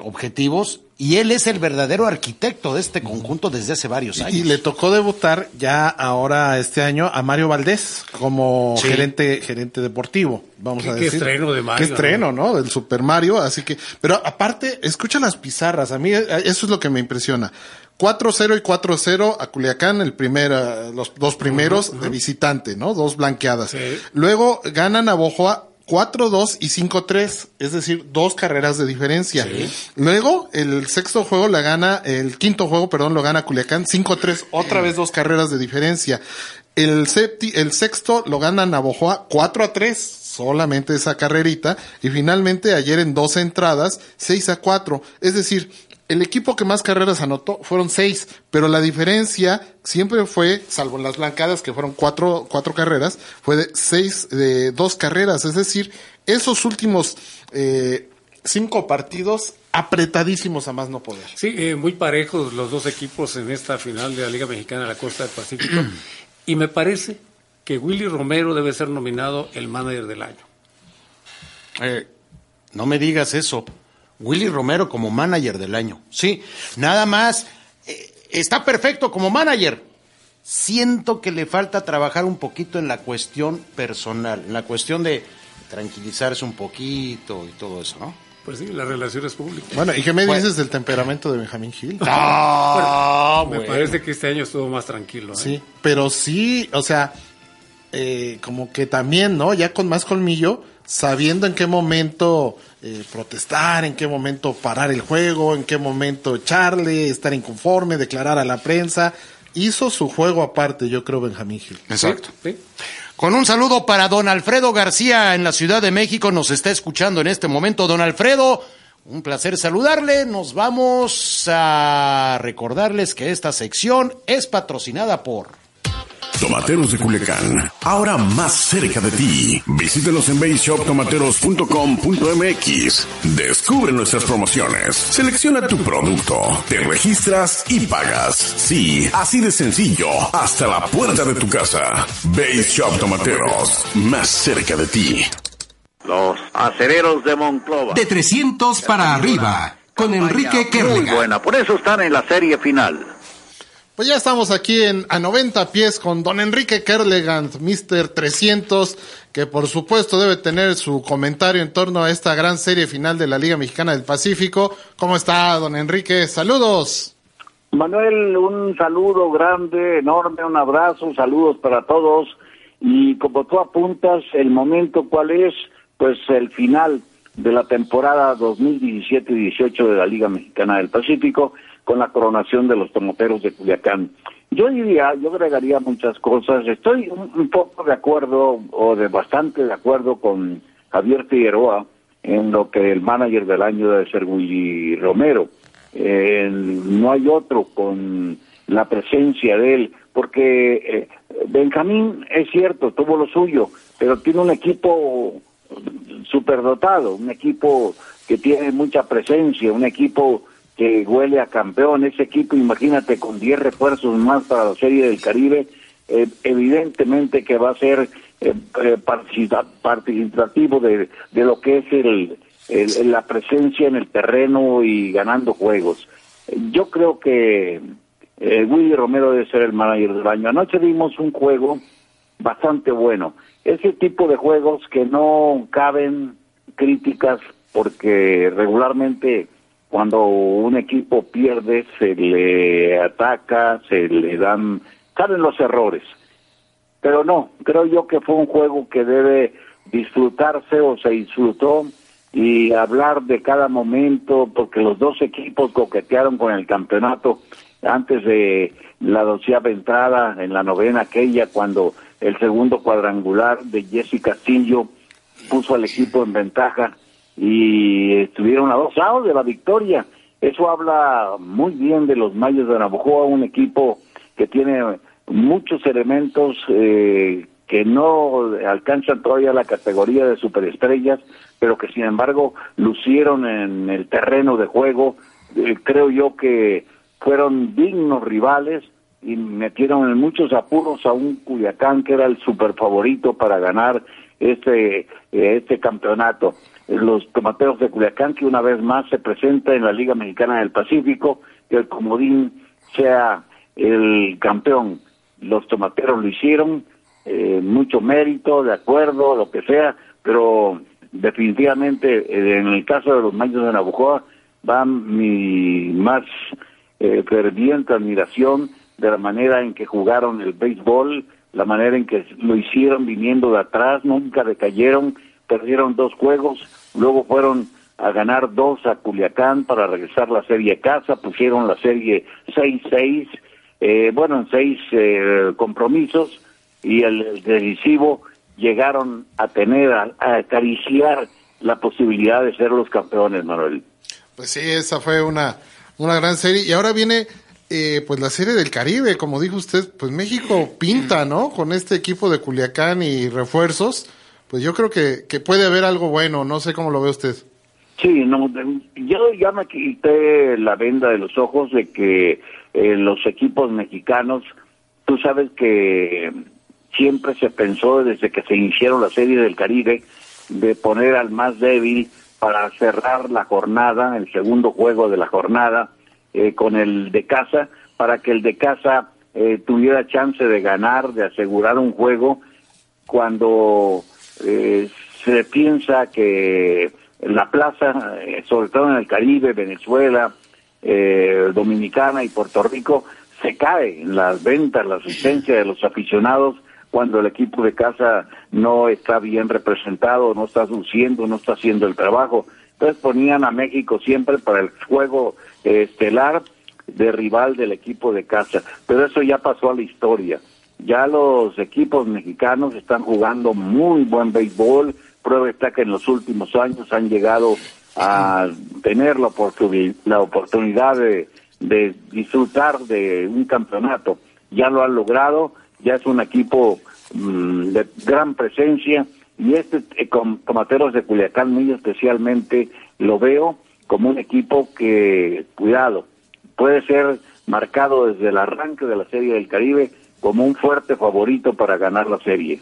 objetivos 0.00 0.80
y 1.00 1.16
él 1.18 1.30
es 1.30 1.46
el 1.46 1.60
verdadero 1.60 2.06
arquitecto 2.06 2.74
de 2.74 2.80
este 2.80 3.02
conjunto 3.04 3.50
desde 3.50 3.72
hace 3.74 3.86
varios 3.86 4.20
años. 4.20 4.34
Y 4.34 4.42
le 4.42 4.58
tocó 4.58 4.90
debutar 4.90 5.48
ya 5.56 5.88
ahora 5.88 6.58
este 6.58 6.82
año 6.82 7.08
a 7.14 7.22
Mario 7.22 7.46
Valdés 7.46 8.02
como 8.18 8.74
Sí. 8.82 8.88
gerente 8.88 9.40
gerente 9.40 9.80
deportivo, 9.80 10.44
vamos 10.58 10.82
Qué- 10.82 10.90
a 10.90 10.94
qué 10.94 11.00
decir. 11.02 11.18
estreno 11.22 11.52
de 11.52 11.62
Mario, 11.62 11.86
Qué 11.86 11.92
estreno, 11.94 12.32
¿no? 12.32 12.54
Del 12.56 12.68
Super 12.68 13.02
Mario, 13.04 13.38
así 13.40 13.62
que 13.62 13.78
pero 14.00 14.20
aparte, 14.24 14.80
escucha 14.82 15.20
las 15.20 15.36
pizarras, 15.36 15.92
a 15.92 15.98
mí 15.98 16.12
eh, 16.12 16.26
eso 16.44 16.66
es 16.66 16.70
lo 16.70 16.80
que 16.80 16.90
me 16.90 16.98
impresiona. 17.00 17.52
4-0 17.96 18.56
y 18.56 18.60
4-0 18.60 19.36
a 19.40 19.46
Culiacán, 19.48 20.00
el 20.00 20.12
primer, 20.12 20.52
eh, 20.52 20.90
los 20.94 21.12
dos 21.16 21.34
primeros 21.36 22.00
de 22.00 22.08
visitante, 22.08 22.76
¿no? 22.76 22.94
Dos 22.94 23.16
blanqueadas. 23.16 23.70
Sí. 23.70 23.78
Luego 24.12 24.60
ganan 24.72 25.08
a 25.08 25.14
Bojoa 25.14 25.67
4-2 25.88 26.58
y 26.60 26.68
5-3, 26.68 27.48
es 27.58 27.72
decir, 27.72 28.04
dos 28.12 28.34
carreras 28.34 28.76
de 28.76 28.86
diferencia. 28.86 29.48
Luego, 29.96 30.50
el 30.52 30.86
sexto 30.86 31.24
juego 31.24 31.48
la 31.48 31.62
gana, 31.62 32.02
el 32.04 32.36
quinto 32.36 32.68
juego, 32.68 32.90
perdón, 32.90 33.14
lo 33.14 33.22
gana 33.22 33.44
Culiacán 33.44 33.86
5-3, 33.86 34.44
otra 34.50 34.82
vez 34.82 34.96
dos 34.96 35.10
carreras 35.10 35.50
de 35.50 35.58
diferencia. 35.58 36.20
El 36.76 37.08
septi, 37.08 37.52
el 37.56 37.72
sexto 37.72 38.22
lo 38.26 38.38
gana 38.38 38.64
Navojoa 38.64 39.26
4 39.28 39.64
a 39.64 39.72
3, 39.72 39.98
solamente 39.98 40.94
esa 40.94 41.16
carrerita. 41.16 41.76
Y 42.02 42.10
finalmente 42.10 42.74
ayer 42.74 43.00
en 43.00 43.14
dos 43.14 43.36
entradas, 43.36 43.98
6 44.18 44.50
a 44.50 44.56
4. 44.56 45.02
Es 45.20 45.34
decir, 45.34 45.72
el 46.08 46.22
equipo 46.22 46.56
que 46.56 46.64
más 46.64 46.82
carreras 46.82 47.20
anotó 47.20 47.60
fueron 47.62 47.90
seis, 47.90 48.28
pero 48.50 48.66
la 48.66 48.80
diferencia 48.80 49.74
siempre 49.84 50.24
fue, 50.24 50.62
salvo 50.68 50.96
en 50.96 51.02
las 51.02 51.18
blancadas 51.18 51.60
que 51.60 51.74
fueron 51.74 51.92
cuatro, 51.92 52.46
cuatro 52.48 52.72
carreras, 52.74 53.18
fue 53.42 53.56
de 53.56 53.70
seis, 53.74 54.28
de 54.30 54.72
dos 54.72 54.96
carreras. 54.96 55.44
Es 55.44 55.54
decir, 55.54 55.92
esos 56.26 56.64
últimos 56.64 57.16
eh, 57.52 58.08
cinco 58.42 58.86
partidos 58.86 59.54
apretadísimos 59.72 60.66
a 60.66 60.72
más 60.72 60.88
no 60.88 61.02
poder. 61.02 61.26
Sí, 61.36 61.54
eh, 61.56 61.76
muy 61.76 61.92
parejos 61.92 62.54
los 62.54 62.70
dos 62.70 62.86
equipos 62.86 63.36
en 63.36 63.50
esta 63.50 63.76
final 63.76 64.16
de 64.16 64.22
la 64.22 64.30
Liga 64.30 64.46
Mexicana 64.46 64.82
de 64.82 64.88
la 64.88 64.94
Costa 64.94 65.24
del 65.24 65.32
Pacífico. 65.32 65.82
y 66.46 66.56
me 66.56 66.68
parece 66.68 67.18
que 67.64 67.76
Willy 67.76 68.08
Romero 68.08 68.54
debe 68.54 68.72
ser 68.72 68.88
nominado 68.88 69.50
el 69.52 69.68
manager 69.68 70.06
del 70.06 70.22
año. 70.22 70.48
Eh, 71.82 72.06
no 72.72 72.86
me 72.86 72.98
digas 72.98 73.34
eso. 73.34 73.66
Willy 74.20 74.48
Romero 74.48 74.88
como 74.88 75.10
manager 75.10 75.58
del 75.58 75.74
año. 75.74 76.00
Sí, 76.10 76.42
nada 76.76 77.06
más. 77.06 77.46
eh, 77.86 78.12
está 78.30 78.64
perfecto 78.64 79.10
como 79.10 79.30
manager. 79.30 79.82
Siento 80.42 81.20
que 81.20 81.30
le 81.30 81.44
falta 81.46 81.82
trabajar 81.84 82.24
un 82.24 82.36
poquito 82.36 82.78
en 82.78 82.88
la 82.88 82.98
cuestión 82.98 83.58
personal, 83.76 84.42
en 84.46 84.52
la 84.54 84.62
cuestión 84.62 85.02
de 85.02 85.22
tranquilizarse 85.70 86.44
un 86.44 86.54
poquito 86.54 87.44
y 87.46 87.52
todo 87.58 87.82
eso, 87.82 87.96
¿no? 88.00 88.14
Pues 88.46 88.58
sí, 88.60 88.66
las 88.68 88.88
relaciones 88.88 89.34
públicas. 89.34 89.68
Bueno, 89.74 89.94
¿y 89.94 90.02
qué 90.02 90.14
me 90.14 90.24
Bueno. 90.24 90.40
dices 90.40 90.56
del 90.56 90.70
temperamento 90.70 91.30
de 91.30 91.36
Benjamín 91.38 91.70
Gil? 91.70 91.98
Ah, 92.02 93.44
me 93.50 93.58
bueno. 93.58 93.72
parece 93.72 94.00
que 94.00 94.12
este 94.12 94.28
año 94.28 94.44
estuvo 94.44 94.66
más 94.68 94.86
tranquilo. 94.86 95.34
¿eh? 95.34 95.36
Sí, 95.36 95.62
pero 95.82 96.08
sí, 96.08 96.70
o 96.72 96.80
sea, 96.80 97.12
eh, 97.92 98.38
como 98.40 98.72
que 98.72 98.86
también, 98.86 99.36
¿no? 99.36 99.52
Ya 99.52 99.74
con 99.74 99.86
más 99.86 100.06
colmillo, 100.06 100.64
sabiendo 100.88 101.46
en 101.46 101.54
qué 101.54 101.66
momento 101.66 102.56
eh, 102.80 103.04
protestar, 103.12 103.84
en 103.84 103.94
qué 103.94 104.08
momento 104.08 104.54
parar 104.54 104.90
el 104.90 105.02
juego, 105.02 105.54
en 105.54 105.64
qué 105.64 105.76
momento 105.76 106.34
echarle, 106.34 107.10
estar 107.10 107.34
inconforme, 107.34 107.98
declarar 107.98 108.38
a 108.38 108.44
la 108.44 108.56
prensa. 108.56 109.12
Hizo 109.52 109.90
su 109.90 110.08
juego 110.08 110.42
aparte, 110.42 110.88
yo 110.88 111.04
creo, 111.04 111.20
Benjamín 111.20 111.60
Gil. 111.60 111.78
Exacto. 111.90 112.30
Sí. 112.42 112.56
Con 113.16 113.34
un 113.34 113.44
saludo 113.44 113.84
para 113.84 114.08
don 114.08 114.28
Alfredo 114.28 114.72
García 114.72 115.34
en 115.34 115.44
la 115.44 115.52
Ciudad 115.52 115.82
de 115.82 115.90
México, 115.90 116.30
nos 116.32 116.50
está 116.50 116.70
escuchando 116.70 117.20
en 117.20 117.26
este 117.26 117.48
momento. 117.48 117.86
Don 117.86 118.00
Alfredo, 118.00 118.64
un 119.04 119.20
placer 119.20 119.58
saludarle. 119.58 120.24
Nos 120.24 120.54
vamos 120.54 121.44
a 121.48 122.38
recordarles 122.40 123.14
que 123.14 123.30
esta 123.30 123.52
sección 123.52 124.14
es 124.26 124.46
patrocinada 124.46 125.22
por... 125.22 125.48
Tomateros 126.40 126.92
de 126.92 126.98
Culiacán, 126.98 127.70
ahora 127.82 128.16
más 128.16 128.52
cerca 128.52 129.00
de 129.00 129.10
ti. 129.10 129.62
Visítenos 129.66 130.28
en 130.28 130.38
baseshoptomateros.com.mx. 130.40 133.08
Descubre 133.36 133.92
nuestras 133.92 134.24
promociones. 134.24 134.96
Selecciona 134.96 135.66
tu 135.66 135.76
producto, 135.78 136.40
te 136.68 136.78
registras 136.80 137.64
y 137.68 137.80
pagas. 137.80 138.36
Sí, 138.36 139.10
así 139.12 139.40
de 139.40 139.50
sencillo, 139.50 140.08
hasta 140.34 140.66
la 140.66 140.84
puerta 140.86 141.24
de 141.24 141.34
tu 141.34 141.48
casa. 141.48 142.06
Base 142.24 142.62
Shop 142.62 142.98
Tomateros, 142.98 143.84
más 143.94 144.28
cerca 144.28 144.76
de 144.76 144.86
ti. 144.86 145.24
Los 146.04 146.38
acereros 146.54 147.24
de 147.24 147.36
Monclova. 147.36 147.94
De 147.94 148.06
300 148.06 148.82
para 148.82 149.14
arriba, 149.16 149.76
con 149.94 150.14
Enrique 150.14 150.56
Muy 150.56 150.70
Kerlegan. 150.70 151.14
buena, 151.16 151.42
por 151.42 151.54
eso 151.56 151.74
están 151.74 152.00
en 152.02 152.12
la 152.12 152.26
serie 152.26 152.56
final. 152.58 153.04
Pues 153.98 154.06
ya 154.06 154.14
estamos 154.14 154.52
aquí 154.52 154.80
en 154.80 155.06
a 155.08 155.18
90 155.18 155.72
pies 155.72 155.98
con 155.98 156.22
don 156.22 156.38
Enrique 156.38 156.84
Kerlegand, 156.84 157.60
Mr. 157.60 158.06
300, 158.06 159.26
que 159.32 159.44
por 159.44 159.66
supuesto 159.66 160.20
debe 160.20 160.36
tener 160.36 160.76
su 160.76 161.02
comentario 161.02 161.62
en 161.62 161.72
torno 161.72 162.04
a 162.04 162.10
esta 162.12 162.36
gran 162.36 162.58
serie 162.58 162.86
final 162.86 163.18
de 163.18 163.26
la 163.26 163.40
Liga 163.40 163.56
Mexicana 163.56 163.90
del 163.90 164.04
Pacífico. 164.04 164.70
¿Cómo 164.96 165.16
está, 165.16 165.58
don 165.58 165.74
Enrique? 165.74 166.28
Saludos. 166.28 167.16
Manuel, 167.72 168.36
un 168.36 168.76
saludo 168.76 169.32
grande, 169.32 169.98
enorme, 169.98 170.44
un 170.44 170.56
abrazo, 170.56 171.12
saludos 171.14 171.56
para 171.56 171.82
todos. 171.82 172.28
Y 172.80 173.16
como 173.16 173.46
tú 173.46 173.58
apuntas, 173.58 174.22
el 174.32 174.50
momento 174.50 175.08
cuál 175.08 175.32
es, 175.32 175.54
pues 175.96 176.18
el 176.28 176.50
final 176.50 177.02
de 177.34 177.50
la 177.50 177.64
temporada 177.64 178.36
2017-18 178.36 179.88
de 179.88 179.96
la 179.96 180.06
Liga 180.06 180.28
Mexicana 180.28 180.76
del 180.76 180.88
Pacífico 180.88 181.52
con 181.88 182.00
la 182.00 182.08
coronación 182.08 182.68
de 182.68 182.76
los 182.76 182.92
tomoteros 182.92 183.40
de 183.40 183.50
Culiacán. 183.50 184.10
Yo 184.50 184.68
diría, 184.68 185.14
yo 185.14 185.32
agregaría 185.32 185.80
muchas 185.80 186.18
cosas. 186.18 186.68
Estoy 186.68 187.08
un, 187.08 187.32
un 187.34 187.48
poco 187.48 187.82
de 187.82 187.94
acuerdo, 187.94 188.60
o 188.72 188.94
de 188.94 189.08
bastante 189.08 189.64
de 189.64 189.72
acuerdo 189.72 190.16
con 190.16 190.60
Javier 190.90 191.24
Figueroa 191.24 191.86
en 192.22 192.50
lo 192.50 192.70
que 192.70 192.92
el 192.92 193.00
manager 193.00 193.46
del 193.46 193.62
año 193.62 193.88
debe 193.88 194.10
ser 194.10 194.26
Willy 194.26 194.96
Romero. 194.96 195.48
Eh, 195.94 196.50
no 196.52 197.10
hay 197.10 197.26
otro 197.26 197.64
con 197.72 198.36
la 198.66 198.86
presencia 198.86 199.56
de 199.56 199.74
él, 199.74 199.92
porque 200.12 200.74
eh, 200.74 201.08
Benjamín 201.46 202.26
es 202.30 202.50
cierto, 202.50 202.90
tuvo 202.92 203.16
lo 203.16 203.28
suyo, 203.28 203.70
pero 203.98 204.18
tiene 204.18 204.40
un 204.40 204.50
equipo 204.50 205.40
superdotado, 206.24 207.14
un 207.14 207.30
equipo 207.30 207.94
que 208.26 208.36
tiene 208.36 208.72
mucha 208.72 209.08
presencia, 209.08 209.72
un 209.72 209.86
equipo 209.86 210.42
que 210.78 211.04
huele 211.06 211.40
a 211.40 211.46
campeón, 211.46 212.04
ese 212.04 212.22
equipo, 212.22 212.56
imagínate, 212.56 213.18
con 213.18 213.38
10 213.40 213.58
refuerzos 213.58 214.16
más 214.16 214.44
para 214.44 214.64
la 214.64 214.74
Serie 214.76 215.08
del 215.08 215.20
Caribe, 215.20 215.66
eh, 216.08 216.28
evidentemente 216.44 217.42
que 217.44 217.58
va 217.58 217.70
a 217.70 217.74
ser 217.74 218.08
eh, 218.40 218.54
eh, 218.84 218.96
participa- 219.04 219.66
participativo 219.82 220.78
de, 220.80 221.08
de 221.32 221.44
lo 221.44 221.60
que 221.60 221.78
es 221.78 221.84
el, 221.92 222.38
la 223.10 223.22
presencia 223.26 223.88
en 223.88 223.96
el 223.96 224.06
terreno 224.06 224.82
y 224.84 225.10
ganando 225.12 225.52
juegos. 225.52 226.08
Yo 226.70 226.88
creo 226.90 227.18
que 227.18 227.80
eh, 228.38 228.64
Willy 228.64 228.94
Romero 228.94 229.32
debe 229.32 229.50
ser 229.50 229.62
el 229.62 229.72
manager 229.72 230.14
del 230.14 230.26
año. 230.28 230.48
Anoche 230.48 230.78
vimos 230.78 231.18
un 231.18 231.32
juego 231.32 231.80
bastante 232.38 232.92
bueno. 232.92 233.34
Ese 233.64 233.92
tipo 233.94 234.28
de 234.28 234.36
juegos 234.36 234.82
que 234.90 235.04
no 235.04 235.66
caben 235.70 236.34
críticas 236.76 237.40
porque 237.72 238.48
regularmente 238.54 239.48
cuando 239.88 240.26
un 240.26 240.76
equipo 240.76 241.22
pierde 241.22 241.86
se 241.98 242.14
le 242.14 243.00
ataca, 243.00 243.80
se 243.88 244.08
le 244.08 244.36
dan, 244.36 244.80
caben 245.14 245.40
los 245.40 245.58
errores. 245.60 246.02
Pero 247.00 247.24
no, 247.24 247.50
creo 247.64 247.86
yo 247.86 248.06
que 248.06 248.20
fue 248.20 248.34
un 248.34 248.46
juego 248.46 248.88
que 248.88 249.04
debe 249.04 249.54
disfrutarse 249.86 250.80
o 250.80 250.98
se 250.98 251.10
disfrutó 251.10 251.86
y 252.32 252.72
hablar 252.72 253.22
de 253.22 253.40
cada 253.40 253.68
momento 253.68 254.50
porque 254.54 254.80
los 254.80 254.98
dos 254.98 255.22
equipos 255.22 255.72
coquetearon 255.72 256.36
con 256.36 256.52
el 256.52 256.66
campeonato 256.66 257.40
antes 257.82 258.24
de 258.24 258.74
la 259.00 259.22
doceava 259.22 259.70
entrada 259.70 260.36
en 260.42 260.52
la 260.52 260.62
novena 260.62 261.02
aquella 261.02 261.46
cuando 261.46 261.94
el 262.20 262.38
segundo 262.38 262.82
cuadrangular 262.82 263.62
de 263.62 263.84
Jesse 263.84 264.20
Castillo 264.20 264.88
puso 265.48 265.74
al 265.74 265.84
equipo 265.84 266.22
en 266.22 266.32
ventaja 266.32 266.96
y 267.38 268.16
estuvieron 268.16 268.70
a 268.70 268.74
dos 268.74 268.96
lados 268.96 269.24
de 269.26 269.34
la 269.34 269.42
victoria. 269.42 270.04
Eso 270.40 270.68
habla 270.68 271.36
muy 271.38 271.72
bien 271.72 272.06
de 272.06 272.16
los 272.16 272.34
Mayos 272.34 272.68
de 272.68 272.78
Navajo, 272.78 273.26
un 273.26 273.44
equipo 273.44 273.98
que 274.36 274.46
tiene 274.46 274.82
muchos 275.26 275.84
elementos 275.86 276.56
eh, 276.68 277.46
que 277.66 277.84
no 277.84 278.54
alcanzan 278.66 279.22
todavía 279.22 279.52
la 279.52 279.64
categoría 279.64 280.26
de 280.26 280.36
superestrellas, 280.36 281.20
pero 281.58 281.76
que 281.76 281.88
sin 281.88 282.04
embargo 282.04 282.54
lucieron 282.76 283.46
en 283.46 283.90
el 283.90 284.08
terreno 284.08 284.56
de 284.56 284.66
juego. 284.66 285.16
Eh, 285.56 285.76
creo 285.82 286.10
yo 286.10 286.34
que 286.36 286.86
fueron 287.20 287.74
dignos 287.74 288.22
rivales 288.22 288.84
y 289.22 289.36
metieron 289.36 290.10
en 290.10 290.18
muchos 290.18 290.52
apuros 290.52 291.04
a 291.04 291.12
un 291.12 291.36
Culiacán 291.36 292.04
que 292.04 292.14
era 292.14 292.26
el 292.26 292.38
super 292.38 292.74
favorito 292.74 293.34
para 293.34 293.58
ganar 293.58 294.02
este, 294.40 295.00
eh, 295.00 295.06
este 295.32 295.78
campeonato. 295.80 296.54
Los 296.88 297.30
tomateros 297.32 297.78
de 297.78 297.90
Culiacán 297.90 298.34
que 298.34 298.46
una 298.46 298.60
vez 298.60 298.80
más 298.80 299.08
se 299.10 299.18
presenta 299.18 299.74
en 299.74 299.84
la 299.84 299.92
Liga 299.92 300.14
Mexicana 300.14 300.58
del 300.58 300.70
Pacífico, 300.70 301.40
que 301.68 301.76
el 301.76 301.88
comodín 301.88 302.62
sea 302.96 303.44
el 303.76 304.38
campeón. 304.40 305.00
Los 305.40 305.66
tomateros 305.68 306.22
lo 306.22 306.28
hicieron, 306.28 306.84
eh, 307.24 307.60
mucho 307.62 308.00
mérito, 308.00 308.62
de 308.62 308.72
acuerdo, 308.72 309.36
lo 309.36 309.50
que 309.50 309.62
sea, 309.62 309.96
pero 310.22 310.80
definitivamente 311.12 312.18
eh, 312.18 312.58
en 312.58 312.68
el 312.68 312.84
caso 312.84 313.14
de 313.14 313.22
los 313.22 313.34
Mayos 313.34 313.64
de 313.64 313.72
Nabucoa 313.72 314.24
va 314.68 314.84
mi 314.84 315.90
más 315.92 316.24
eh, 317.00 317.22
ferviente 317.28 317.92
admiración 317.92 318.70
de 318.98 319.10
la 319.10 319.16
manera 319.16 319.62
en 319.62 319.74
que 319.74 319.86
jugaron 319.86 320.40
el 320.40 320.52
béisbol, 320.52 321.24
la 321.52 321.64
manera 321.64 321.96
en 321.96 322.06
que 322.06 322.26
lo 322.38 322.56
hicieron 322.56 323.06
viniendo 323.06 323.52
de 323.52 323.60
atrás, 323.60 324.04
nunca 324.04 324.44
decayeron, 324.44 325.14
perdieron 325.48 325.96
dos 325.96 326.12
juegos, 326.14 326.60
luego 326.94 327.24
fueron 327.24 327.68
a 327.96 328.12
ganar 328.12 328.54
dos 328.54 328.84
a 328.86 328.96
Culiacán 328.96 329.64
para 329.64 329.88
regresar 329.88 330.30
la 330.30 330.44
serie 330.44 330.74
a 330.74 330.80
casa, 330.80 331.16
pusieron 331.16 331.66
la 331.66 331.76
serie 331.78 332.24
6-6, 332.54 333.28
eh, 333.80 334.10
bueno, 334.14 334.40
en 334.40 334.50
seis 334.50 334.78
eh, 334.92 335.52
compromisos, 335.56 336.40
y 336.82 337.02
el, 337.02 337.42
decisivo 337.42 338.22
llegaron 338.56 339.26
a 339.36 339.48
tener, 339.48 339.92
a, 339.92 340.14
acariciar 340.20 341.28
la 341.60 341.80
posibilidad 341.80 342.44
de 342.44 342.54
ser 342.56 342.70
los 342.70 342.88
campeones, 342.88 343.44
Manuel. 343.44 343.82
Pues 344.36 344.50
sí, 344.50 344.60
esa 344.60 345.00
fue 345.00 345.22
una, 345.22 345.56
una 345.96 346.14
gran 346.16 346.36
serie. 346.36 346.62
Y 346.64 346.72
ahora 346.72 346.92
viene 346.92 347.26
eh, 347.70 348.04
pues 348.06 348.20
la 348.20 348.30
serie 348.30 348.54
del 348.54 348.70
Caribe, 348.70 349.16
como 349.16 349.40
dijo 349.40 349.56
usted, 349.56 349.90
pues 349.98 350.12
México 350.12 350.76
pinta, 350.78 351.24
¿no? 351.24 351.50
Con 351.50 351.72
este 351.72 351.96
equipo 351.96 352.30
de 352.30 352.38
Culiacán 352.38 353.02
y 353.02 353.28
refuerzos, 353.28 354.08
pues 354.48 354.62
yo 354.62 354.74
creo 354.74 354.90
que, 354.90 355.26
que 355.28 355.40
puede 355.40 355.66
haber 355.66 355.84
algo 355.84 356.08
bueno, 356.08 356.44
no 356.44 356.60
sé 356.60 356.72
cómo 356.72 356.90
lo 356.90 357.00
ve 357.00 357.10
usted. 357.10 357.34
Sí, 358.00 358.24
no, 358.24 358.48
yo 358.94 359.32
ya 359.34 359.50
me 359.50 359.66
quité 359.66 360.56
la 360.56 360.76
venda 360.76 361.10
de 361.10 361.18
los 361.18 361.36
ojos 361.36 361.72
de 361.72 361.88
que 361.88 362.40
eh, 362.72 362.96
los 362.96 363.26
equipos 363.26 363.70
mexicanos, 363.72 364.44
tú 365.04 365.18
sabes 365.18 365.50
que 365.56 366.32
siempre 366.96 367.34
se 367.34 367.50
pensó 367.50 368.04
desde 368.04 368.30
que 368.30 368.42
se 368.42 368.54
iniciaron 368.54 369.00
la 369.00 369.10
serie 369.10 369.36
del 369.38 369.56
Caribe 369.56 370.02
de 370.48 370.74
poner 370.76 371.16
al 371.16 371.30
más 371.30 371.58
débil 371.58 372.08
para 372.38 372.70
cerrar 372.70 373.30
la 373.30 373.44
jornada, 373.44 374.16
el 374.16 374.30
segundo 374.30 374.70
juego 374.70 375.08
de 375.08 375.16
la 375.16 375.26
jornada, 375.26 375.90
eh, 376.32 376.54
con 376.54 376.76
el 376.76 377.10
de 377.10 377.26
casa, 377.26 377.68
para 377.96 378.18
que 378.18 378.30
el 378.30 378.42
de 378.42 378.56
casa 378.56 379.10
eh, 379.34 379.60
tuviera 379.66 380.06
chance 380.06 380.44
de 380.44 380.60
ganar, 380.60 381.12
de 381.14 381.24
asegurar 381.24 381.78
un 381.78 381.92
juego, 381.92 382.40
cuando 383.06 384.04
eh, 384.44 384.88
se 385.24 385.44
piensa 385.44 386.10
que 386.10 386.92
la 387.20 387.50
plaza, 387.50 388.18
sobre 388.44 388.68
todo 388.68 388.90
en 388.90 388.96
el 388.96 389.06
Caribe, 389.06 389.52
Venezuela, 389.52 390.32
Dominicana 391.52 392.22
y 392.22 392.28
Puerto 392.28 392.62
Rico, 392.62 393.04
se 393.42 393.56
cae 393.56 394.02
en 394.02 394.14
las 394.14 394.42
ventas, 394.44 394.86
la 394.86 394.96
asistencia 394.96 395.56
de 395.56 395.64
los 395.64 395.82
aficionados 395.82 396.56
cuando 396.90 397.20
el 397.20 397.26
equipo 397.26 397.62
de 397.62 397.74
casa 397.74 398.28
no 398.50 398.88
está 398.88 399.18
bien 399.18 399.48
representado, 399.48 400.34
no 400.34 400.46
está 400.46 400.64
luciendo, 400.64 401.26
no 401.26 401.36
está 401.36 401.52
haciendo 401.52 401.86
el 401.86 401.96
trabajo. 401.96 402.46
Entonces 402.72 402.96
ponían 402.98 403.44
a 403.44 403.50
México 403.50 403.98
siempre 403.98 404.38
para 404.38 404.60
el 404.60 404.70
juego 404.88 405.36
estelar 405.64 406.42
de 406.86 407.12
rival 407.12 407.56
del 407.56 407.72
equipo 407.72 408.12
de 408.12 408.24
casa. 408.24 408.62
Pero 408.86 409.04
eso 409.04 409.22
ya 409.22 409.38
pasó 409.38 409.70
a 409.70 409.74
la 409.74 409.82
historia. 409.82 410.40
Ya 410.84 411.06
los 411.06 411.58
equipos 411.58 412.06
mexicanos 412.06 412.74
están 412.74 413.02
jugando 413.02 413.54
muy 413.54 414.04
buen 414.04 414.32
béisbol. 414.32 414.94
Prueba 415.22 415.50
está 415.50 415.70
que 415.70 415.82
en 415.82 415.90
los 415.90 416.06
últimos 416.08 416.54
años 416.56 416.92
han 416.92 417.08
llegado 417.08 417.56
a 417.96 418.48
tener 418.82 419.18
la, 419.18 419.28
oportunidad 419.28 420.96
de, 420.96 421.28
de 421.60 421.94
disfrutar 422.12 422.78
de 422.80 423.26
un 423.26 423.44
campeonato. 423.44 424.18
Ya 424.50 424.70
lo 424.70 424.82
han 424.82 424.94
logrado 424.94 425.52
ya 425.80 425.94
es 425.94 426.06
un 426.06 426.20
equipo 426.20 426.80
mm, 427.14 427.68
de 427.68 427.86
gran 428.04 428.34
presencia 428.34 429.06
y 429.38 429.54
este 429.54 429.82
eh, 429.96 430.08
con 430.08 430.38
Tomateros 430.38 430.92
de 430.92 431.02
Culiacán 431.02 431.52
muy 431.52 431.70
especialmente 431.70 432.68
lo 432.98 433.18
veo 433.18 433.58
como 433.86 434.10
un 434.10 434.18
equipo 434.18 434.68
que, 434.76 435.46
cuidado, 435.54 436.06
puede 436.56 436.82
ser 436.82 437.20
marcado 437.46 438.06
desde 438.06 438.28
el 438.28 438.36
arranque 438.36 438.84
de 438.84 438.96
la 438.96 439.06
Serie 439.06 439.34
del 439.34 439.48
Caribe 439.48 439.90
como 440.20 440.44
un 440.44 440.54
fuerte 440.54 440.96
favorito 440.96 441.54
para 441.54 441.76
ganar 441.76 442.08
la 442.08 442.18
serie. 442.18 442.60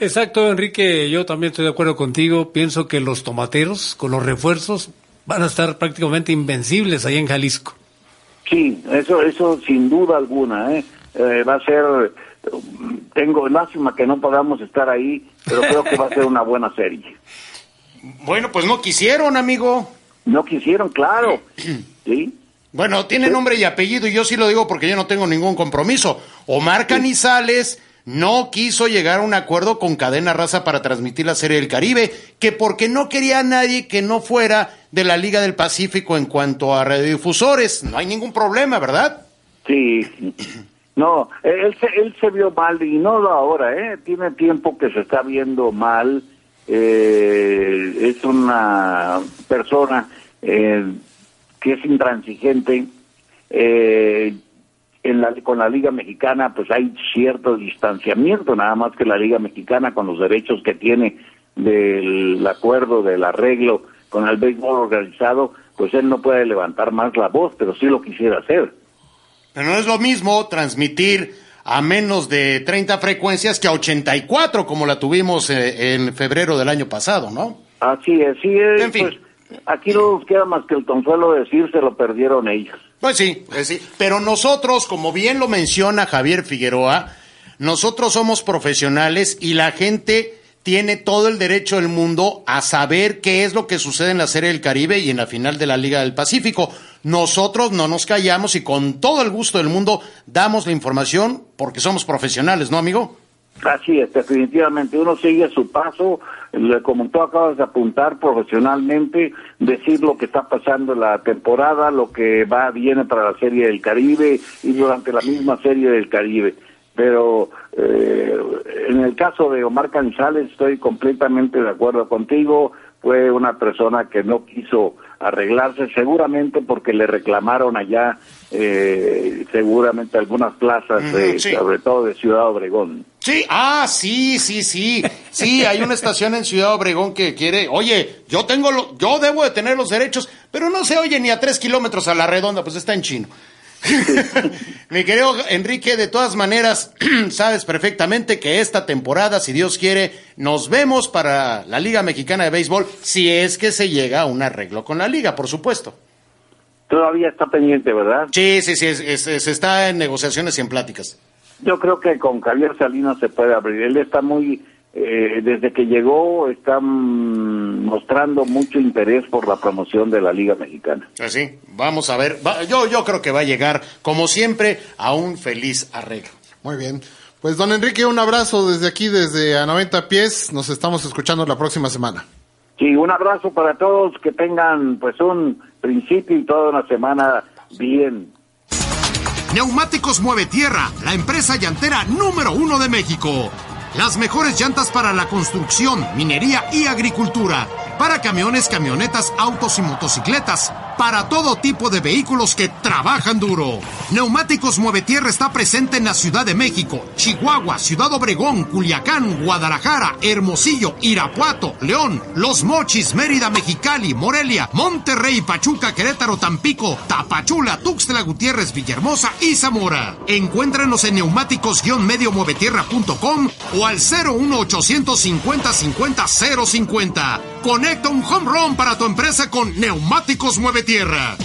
Exacto, 0.00 0.50
Enrique, 0.50 1.10
yo 1.10 1.26
también 1.26 1.50
estoy 1.50 1.64
de 1.64 1.72
acuerdo 1.72 1.96
contigo. 1.96 2.52
Pienso 2.52 2.86
que 2.86 3.00
los 3.00 3.24
tomateros, 3.24 3.94
con 3.96 4.12
los 4.12 4.24
refuerzos, 4.24 4.90
van 5.26 5.42
a 5.42 5.46
estar 5.46 5.78
prácticamente 5.78 6.32
invencibles 6.32 7.04
ahí 7.04 7.16
en 7.16 7.26
Jalisco. 7.26 7.74
Sí, 8.48 8.82
eso, 8.90 9.20
eso 9.22 9.60
sin 9.60 9.90
duda 9.90 10.16
alguna, 10.16 10.74
¿eh? 10.74 10.84
Eh, 11.14 11.42
va 11.42 11.54
a 11.54 11.64
ser, 11.64 12.12
tengo 13.12 13.48
lástima 13.48 13.94
que 13.94 14.06
no 14.06 14.20
podamos 14.20 14.60
estar 14.60 14.88
ahí, 14.88 15.28
pero 15.44 15.60
creo 15.62 15.84
que 15.84 15.96
va 15.96 16.06
a 16.06 16.10
ser 16.10 16.24
una 16.24 16.42
buena 16.42 16.72
serie. 16.74 17.16
Bueno, 18.24 18.50
pues 18.52 18.64
no 18.64 18.80
quisieron, 18.80 19.36
amigo. 19.36 19.90
No 20.24 20.44
quisieron, 20.44 20.88
claro. 20.90 21.40
¿Sí? 22.04 22.37
Bueno, 22.72 23.06
tiene 23.06 23.30
nombre 23.30 23.56
y 23.56 23.64
apellido 23.64 24.06
y 24.06 24.12
yo 24.12 24.24
sí 24.24 24.36
lo 24.36 24.48
digo 24.48 24.66
porque 24.66 24.88
yo 24.88 24.96
no 24.96 25.06
tengo 25.06 25.26
ningún 25.26 25.54
compromiso. 25.54 26.20
Omar 26.46 26.86
Canizales 26.86 27.82
no 28.04 28.50
quiso 28.50 28.88
llegar 28.88 29.20
a 29.20 29.22
un 29.22 29.34
acuerdo 29.34 29.78
con 29.78 29.96
Cadena 29.96 30.32
Raza 30.32 30.64
para 30.64 30.82
transmitir 30.82 31.26
la 31.26 31.34
Serie 31.34 31.58
del 31.58 31.68
Caribe, 31.68 32.10
que 32.38 32.52
porque 32.52 32.88
no 32.88 33.08
quería 33.08 33.40
a 33.40 33.42
nadie 33.42 33.86
que 33.86 34.02
no 34.02 34.20
fuera 34.20 34.70
de 34.92 35.04
la 35.04 35.16
Liga 35.16 35.40
del 35.40 35.54
Pacífico 35.54 36.16
en 36.16 36.26
cuanto 36.26 36.74
a 36.74 36.84
radiodifusores. 36.84 37.84
No 37.84 37.98
hay 37.98 38.06
ningún 38.06 38.32
problema, 38.32 38.78
¿verdad? 38.78 39.26
Sí. 39.66 40.06
No, 40.96 41.28
él 41.42 41.76
se, 41.78 41.86
él 42.00 42.14
se 42.20 42.30
vio 42.30 42.50
mal 42.50 42.82
y 42.82 42.98
no 42.98 43.10
ahora, 43.28 43.76
¿eh? 43.76 43.98
Tiene 43.98 44.30
tiempo 44.32 44.76
que 44.76 44.90
se 44.90 45.00
está 45.00 45.22
viendo 45.22 45.70
mal. 45.70 46.22
Eh, 46.66 47.94
es 48.00 48.24
una 48.24 49.20
persona 49.46 50.08
eh, 50.42 50.84
que 51.60 51.72
es 51.74 51.84
intransigente. 51.84 52.86
Eh, 53.50 54.34
en 55.04 55.20
la, 55.20 55.32
con 55.42 55.58
la 55.58 55.68
Liga 55.68 55.90
Mexicana, 55.90 56.54
pues 56.54 56.70
hay 56.70 56.92
cierto 57.14 57.56
distanciamiento, 57.56 58.54
nada 58.56 58.74
más 58.74 58.94
que 58.96 59.04
la 59.04 59.16
Liga 59.16 59.38
Mexicana 59.38 59.94
con 59.94 60.06
los 60.06 60.18
derechos 60.18 60.62
que 60.62 60.74
tiene 60.74 61.18
del 61.54 62.46
acuerdo, 62.46 63.02
del 63.02 63.24
arreglo 63.24 63.82
con 64.08 64.28
el 64.28 64.36
béisbol 64.36 64.80
organizado, 64.80 65.54
pues 65.76 65.92
él 65.94 66.08
no 66.08 66.20
puede 66.20 66.46
levantar 66.46 66.92
más 66.92 67.16
la 67.16 67.28
voz, 67.28 67.54
pero 67.58 67.74
sí 67.74 67.86
lo 67.86 68.00
quisiera 68.00 68.38
hacer. 68.38 68.72
Pero 69.52 69.66
no 69.66 69.76
es 69.76 69.86
lo 69.86 69.98
mismo 69.98 70.46
transmitir 70.48 71.34
a 71.64 71.82
menos 71.82 72.28
de 72.28 72.60
30 72.60 72.98
frecuencias 72.98 73.60
que 73.60 73.68
a 73.68 73.72
84 73.72 74.66
como 74.66 74.86
la 74.86 74.98
tuvimos 74.98 75.50
eh, 75.50 75.94
en 75.94 76.14
febrero 76.14 76.56
del 76.56 76.68
año 76.68 76.88
pasado, 76.88 77.30
¿no? 77.30 77.58
Así 77.80 78.20
es, 78.20 78.36
sí 78.40 78.56
es. 78.58 78.82
En 78.82 78.92
fin. 78.92 79.06
Pues, 79.08 79.27
aquí 79.66 79.92
no 79.92 80.18
nos 80.18 80.26
queda 80.26 80.44
más 80.44 80.64
que 80.66 80.74
el 80.74 80.84
consuelo 80.84 81.32
de 81.32 81.40
decir 81.40 81.70
se 81.72 81.80
lo 81.80 81.96
perdieron 81.96 82.48
ellos. 82.48 82.78
Pues 83.00 83.16
sí, 83.16 83.44
pues 83.48 83.68
sí. 83.68 83.80
Pero 83.96 84.20
nosotros, 84.20 84.86
como 84.86 85.12
bien 85.12 85.38
lo 85.38 85.48
menciona 85.48 86.06
Javier 86.06 86.44
Figueroa, 86.44 87.12
nosotros 87.58 88.12
somos 88.12 88.42
profesionales 88.42 89.38
y 89.40 89.54
la 89.54 89.72
gente 89.72 90.38
tiene 90.62 90.96
todo 90.96 91.28
el 91.28 91.38
derecho 91.38 91.76
del 91.76 91.88
mundo 91.88 92.42
a 92.46 92.60
saber 92.60 93.20
qué 93.20 93.44
es 93.44 93.54
lo 93.54 93.66
que 93.66 93.78
sucede 93.78 94.10
en 94.10 94.18
la 94.18 94.26
Serie 94.26 94.50
del 94.50 94.60
Caribe 94.60 94.98
y 94.98 95.10
en 95.10 95.16
la 95.16 95.26
final 95.26 95.56
de 95.56 95.66
la 95.66 95.76
Liga 95.76 96.00
del 96.00 96.14
Pacífico. 96.14 96.70
Nosotros 97.04 97.72
no 97.72 97.88
nos 97.88 98.04
callamos 98.04 98.54
y 98.54 98.62
con 98.62 99.00
todo 99.00 99.22
el 99.22 99.30
gusto 99.30 99.58
del 99.58 99.68
mundo 99.68 100.02
damos 100.26 100.66
la 100.66 100.72
información 100.72 101.44
porque 101.56 101.80
somos 101.80 102.04
profesionales, 102.04 102.70
¿no, 102.70 102.76
amigo? 102.76 103.16
Así 103.64 104.00
es, 104.00 104.12
definitivamente. 104.12 104.98
Uno 104.98 105.16
sigue 105.16 105.48
su 105.48 105.70
paso, 105.70 106.20
como 106.82 107.08
tú 107.08 107.20
acabas 107.22 107.56
de 107.56 107.64
apuntar 107.64 108.18
profesionalmente, 108.18 109.32
decir 109.58 110.00
lo 110.00 110.16
que 110.16 110.26
está 110.26 110.48
pasando 110.48 110.92
en 110.92 111.00
la 111.00 111.22
temporada, 111.22 111.90
lo 111.90 112.12
que 112.12 112.44
va, 112.44 112.70
viene 112.70 113.04
para 113.04 113.32
la 113.32 113.38
Serie 113.38 113.66
del 113.66 113.80
Caribe 113.80 114.40
y 114.62 114.72
durante 114.72 115.12
la 115.12 115.20
misma 115.20 115.56
Serie 115.58 115.90
del 115.90 116.08
Caribe 116.08 116.54
pero 116.98 117.50
eh, 117.76 118.36
en 118.88 119.02
el 119.02 119.14
caso 119.14 119.50
de 119.50 119.62
Omar 119.62 119.88
Canizales 119.88 120.50
estoy 120.50 120.78
completamente 120.78 121.62
de 121.62 121.70
acuerdo 121.70 122.08
contigo, 122.08 122.72
fue 123.08 123.30
una 123.30 123.58
persona 123.58 124.10
que 124.10 124.22
no 124.22 124.44
quiso 124.44 124.96
arreglarse, 125.18 125.88
seguramente 125.94 126.60
porque 126.60 126.92
le 126.92 127.06
reclamaron 127.06 127.74
allá, 127.74 128.18
eh, 128.50 129.46
seguramente 129.50 130.18
algunas 130.18 130.54
plazas, 130.56 131.02
sobre 131.40 131.78
todo 131.78 132.04
de 132.04 132.12
Ciudad 132.12 132.48
Obregón. 132.48 133.06
Sí, 133.20 133.46
ah, 133.48 133.86
sí, 133.88 134.38
sí, 134.38 134.62
sí, 134.62 135.02
sí, 135.30 135.64
hay 135.64 135.80
una 135.80 135.94
estación 135.94 136.34
en 136.34 136.44
Ciudad 136.44 136.74
Obregón 136.74 137.14
que 137.14 137.34
quiere, 137.34 137.66
oye, 137.70 138.24
yo 138.28 138.44
tengo, 138.44 138.70
lo, 138.70 138.98
yo 138.98 139.18
debo 139.18 139.42
de 139.42 139.52
tener 139.52 139.74
los 139.74 139.88
derechos, 139.88 140.28
pero 140.50 140.68
no 140.68 140.84
se 140.84 140.98
oye 140.98 141.18
ni 141.18 141.30
a 141.30 141.40
tres 141.40 141.58
kilómetros 141.58 142.08
a 142.08 142.14
la 142.14 142.26
redonda, 142.26 142.62
pues 142.62 142.76
está 142.76 142.92
en 142.92 143.00
chino. 143.00 143.28
Mi 144.90 145.04
querido 145.04 145.34
Enrique, 145.48 145.96
de 145.96 146.08
todas 146.08 146.36
maneras, 146.36 146.94
sabes 147.30 147.64
perfectamente 147.64 148.40
que 148.40 148.60
esta 148.60 148.86
temporada, 148.86 149.40
si 149.40 149.52
Dios 149.52 149.78
quiere, 149.78 150.12
nos 150.36 150.68
vemos 150.68 151.08
para 151.08 151.64
la 151.66 151.80
Liga 151.80 152.02
Mexicana 152.02 152.44
de 152.44 152.50
Béisbol, 152.50 152.86
si 153.02 153.30
es 153.30 153.58
que 153.58 153.72
se 153.72 153.88
llega 153.88 154.22
a 154.22 154.26
un 154.26 154.42
arreglo 154.42 154.84
con 154.84 154.98
la 154.98 155.08
liga, 155.08 155.34
por 155.34 155.48
supuesto. 155.48 155.94
Todavía 156.88 157.28
está 157.28 157.46
pendiente, 157.46 157.92
¿verdad? 157.92 158.28
Sí, 158.32 158.62
sí, 158.62 158.74
sí, 158.74 158.94
se 158.94 159.50
está 159.50 159.90
en 159.90 159.98
negociaciones 159.98 160.56
y 160.58 160.62
en 160.62 160.68
pláticas. 160.68 161.18
Yo 161.60 161.78
creo 161.78 162.00
que 162.00 162.18
con 162.18 162.40
Javier 162.40 162.76
Salinas 162.78 163.18
se 163.18 163.28
puede 163.28 163.52
abrir. 163.52 163.82
Él 163.82 163.96
está 163.96 164.22
muy 164.22 164.62
eh, 164.94 165.40
desde 165.42 165.72
que 165.72 165.86
llegó 165.86 166.48
están 166.48 167.84
mostrando 167.84 168.44
mucho 168.44 168.80
interés 168.80 169.24
por 169.30 169.46
la 169.46 169.56
promoción 169.56 170.10
de 170.10 170.20
la 170.20 170.32
Liga 170.32 170.54
Mexicana. 170.54 171.08
Así, 171.20 171.46
pues 171.46 171.76
vamos 171.76 172.10
a 172.10 172.16
ver. 172.16 172.38
yo, 172.68 172.86
yo 172.86 173.04
creo 173.04 173.22
que 173.22 173.30
va 173.30 173.40
a 173.40 173.44
llegar, 173.44 173.82
como 174.02 174.26
siempre, 174.26 174.78
a 174.96 175.14
un 175.14 175.36
feliz 175.36 175.90
arreglo. 175.94 176.30
Muy 176.62 176.76
bien. 176.76 177.00
Pues 177.40 177.56
don 177.56 177.70
Enrique, 177.70 178.04
un 178.04 178.18
abrazo 178.18 178.68
desde 178.68 178.88
aquí, 178.88 179.08
desde 179.08 179.56
a 179.56 179.66
90 179.66 180.08
pies. 180.08 180.52
Nos 180.52 180.68
estamos 180.70 181.04
escuchando 181.04 181.46
la 181.46 181.56
próxima 181.56 181.88
semana. 181.88 182.24
Sí, 182.78 182.96
un 182.96 183.10
abrazo 183.10 183.52
para 183.52 183.74
todos, 183.76 184.14
que 184.22 184.32
tengan 184.32 184.98
pues 184.98 185.20
un 185.20 185.62
principio 185.80 186.36
y 186.36 186.44
toda 186.44 186.70
una 186.70 186.86
semana 186.86 187.44
bien. 187.78 188.32
Neumáticos 189.54 190.20
Mueve 190.20 190.46
Tierra, 190.46 190.90
la 191.04 191.14
empresa 191.14 191.56
llantera 191.56 192.04
número 192.04 192.52
uno 192.52 192.78
de 192.78 192.88
México. 192.88 193.50
Las 193.94 194.16
mejores 194.16 194.60
llantas 194.60 194.90
para 194.90 195.12
la 195.12 195.26
construcción, 195.28 196.06
minería 196.14 196.64
y 196.72 196.86
agricultura. 196.86 197.66
Para 197.98 198.20
camiones, 198.20 198.68
camionetas, 198.68 199.32
autos 199.38 199.78
y 199.78 199.82
motocicletas 199.82 200.72
para 200.98 201.28
todo 201.28 201.56
tipo 201.56 201.88
de 201.90 202.00
vehículos 202.00 202.56
que 202.56 202.68
trabajan 202.68 203.38
duro. 203.38 203.78
Neumáticos 204.10 204.80
Mueve 204.80 205.02
Tierra 205.02 205.30
está 205.30 205.52
presente 205.52 205.96
en 205.96 206.04
la 206.04 206.12
Ciudad 206.12 206.44
de 206.44 206.56
México, 206.56 207.04
Chihuahua, 207.16 207.78
Ciudad 207.78 208.12
Obregón, 208.12 208.64
Culiacán, 208.64 209.44
Guadalajara, 209.44 210.16
Hermosillo, 210.20 210.96
Irapuato, 211.00 211.76
León, 211.80 212.20
Los 212.34 212.64
Mochis, 212.64 213.14
Mérida, 213.14 213.48
Mexicali, 213.48 214.12
Morelia, 214.12 214.68
Monterrey, 214.72 215.40
Pachuca, 215.40 215.94
Querétaro, 215.94 216.36
Tampico, 216.36 216.98
Tapachula, 217.06 217.78
Tuxtla 217.78 218.22
Gutiérrez, 218.22 218.72
Villahermosa 218.72 219.32
y 219.40 219.54
Zamora. 219.54 220.16
Encuéntrenos 220.26 221.04
en 221.04 221.14
neumáticos-muevetierra.com 221.14 223.48
o 223.78 223.86
al 223.86 223.98
01850 223.98 225.72
50 225.72 226.26
050. 226.26 227.40
Conecta 227.88 228.10
un 228.10 228.22
home 228.22 228.50
run 228.50 228.76
para 228.76 228.98
tu 228.98 229.06
empresa 229.06 229.48
con 229.48 229.80
Neumáticos 229.80 230.58
Mueve 230.58 230.82
Tierra. 230.82 231.38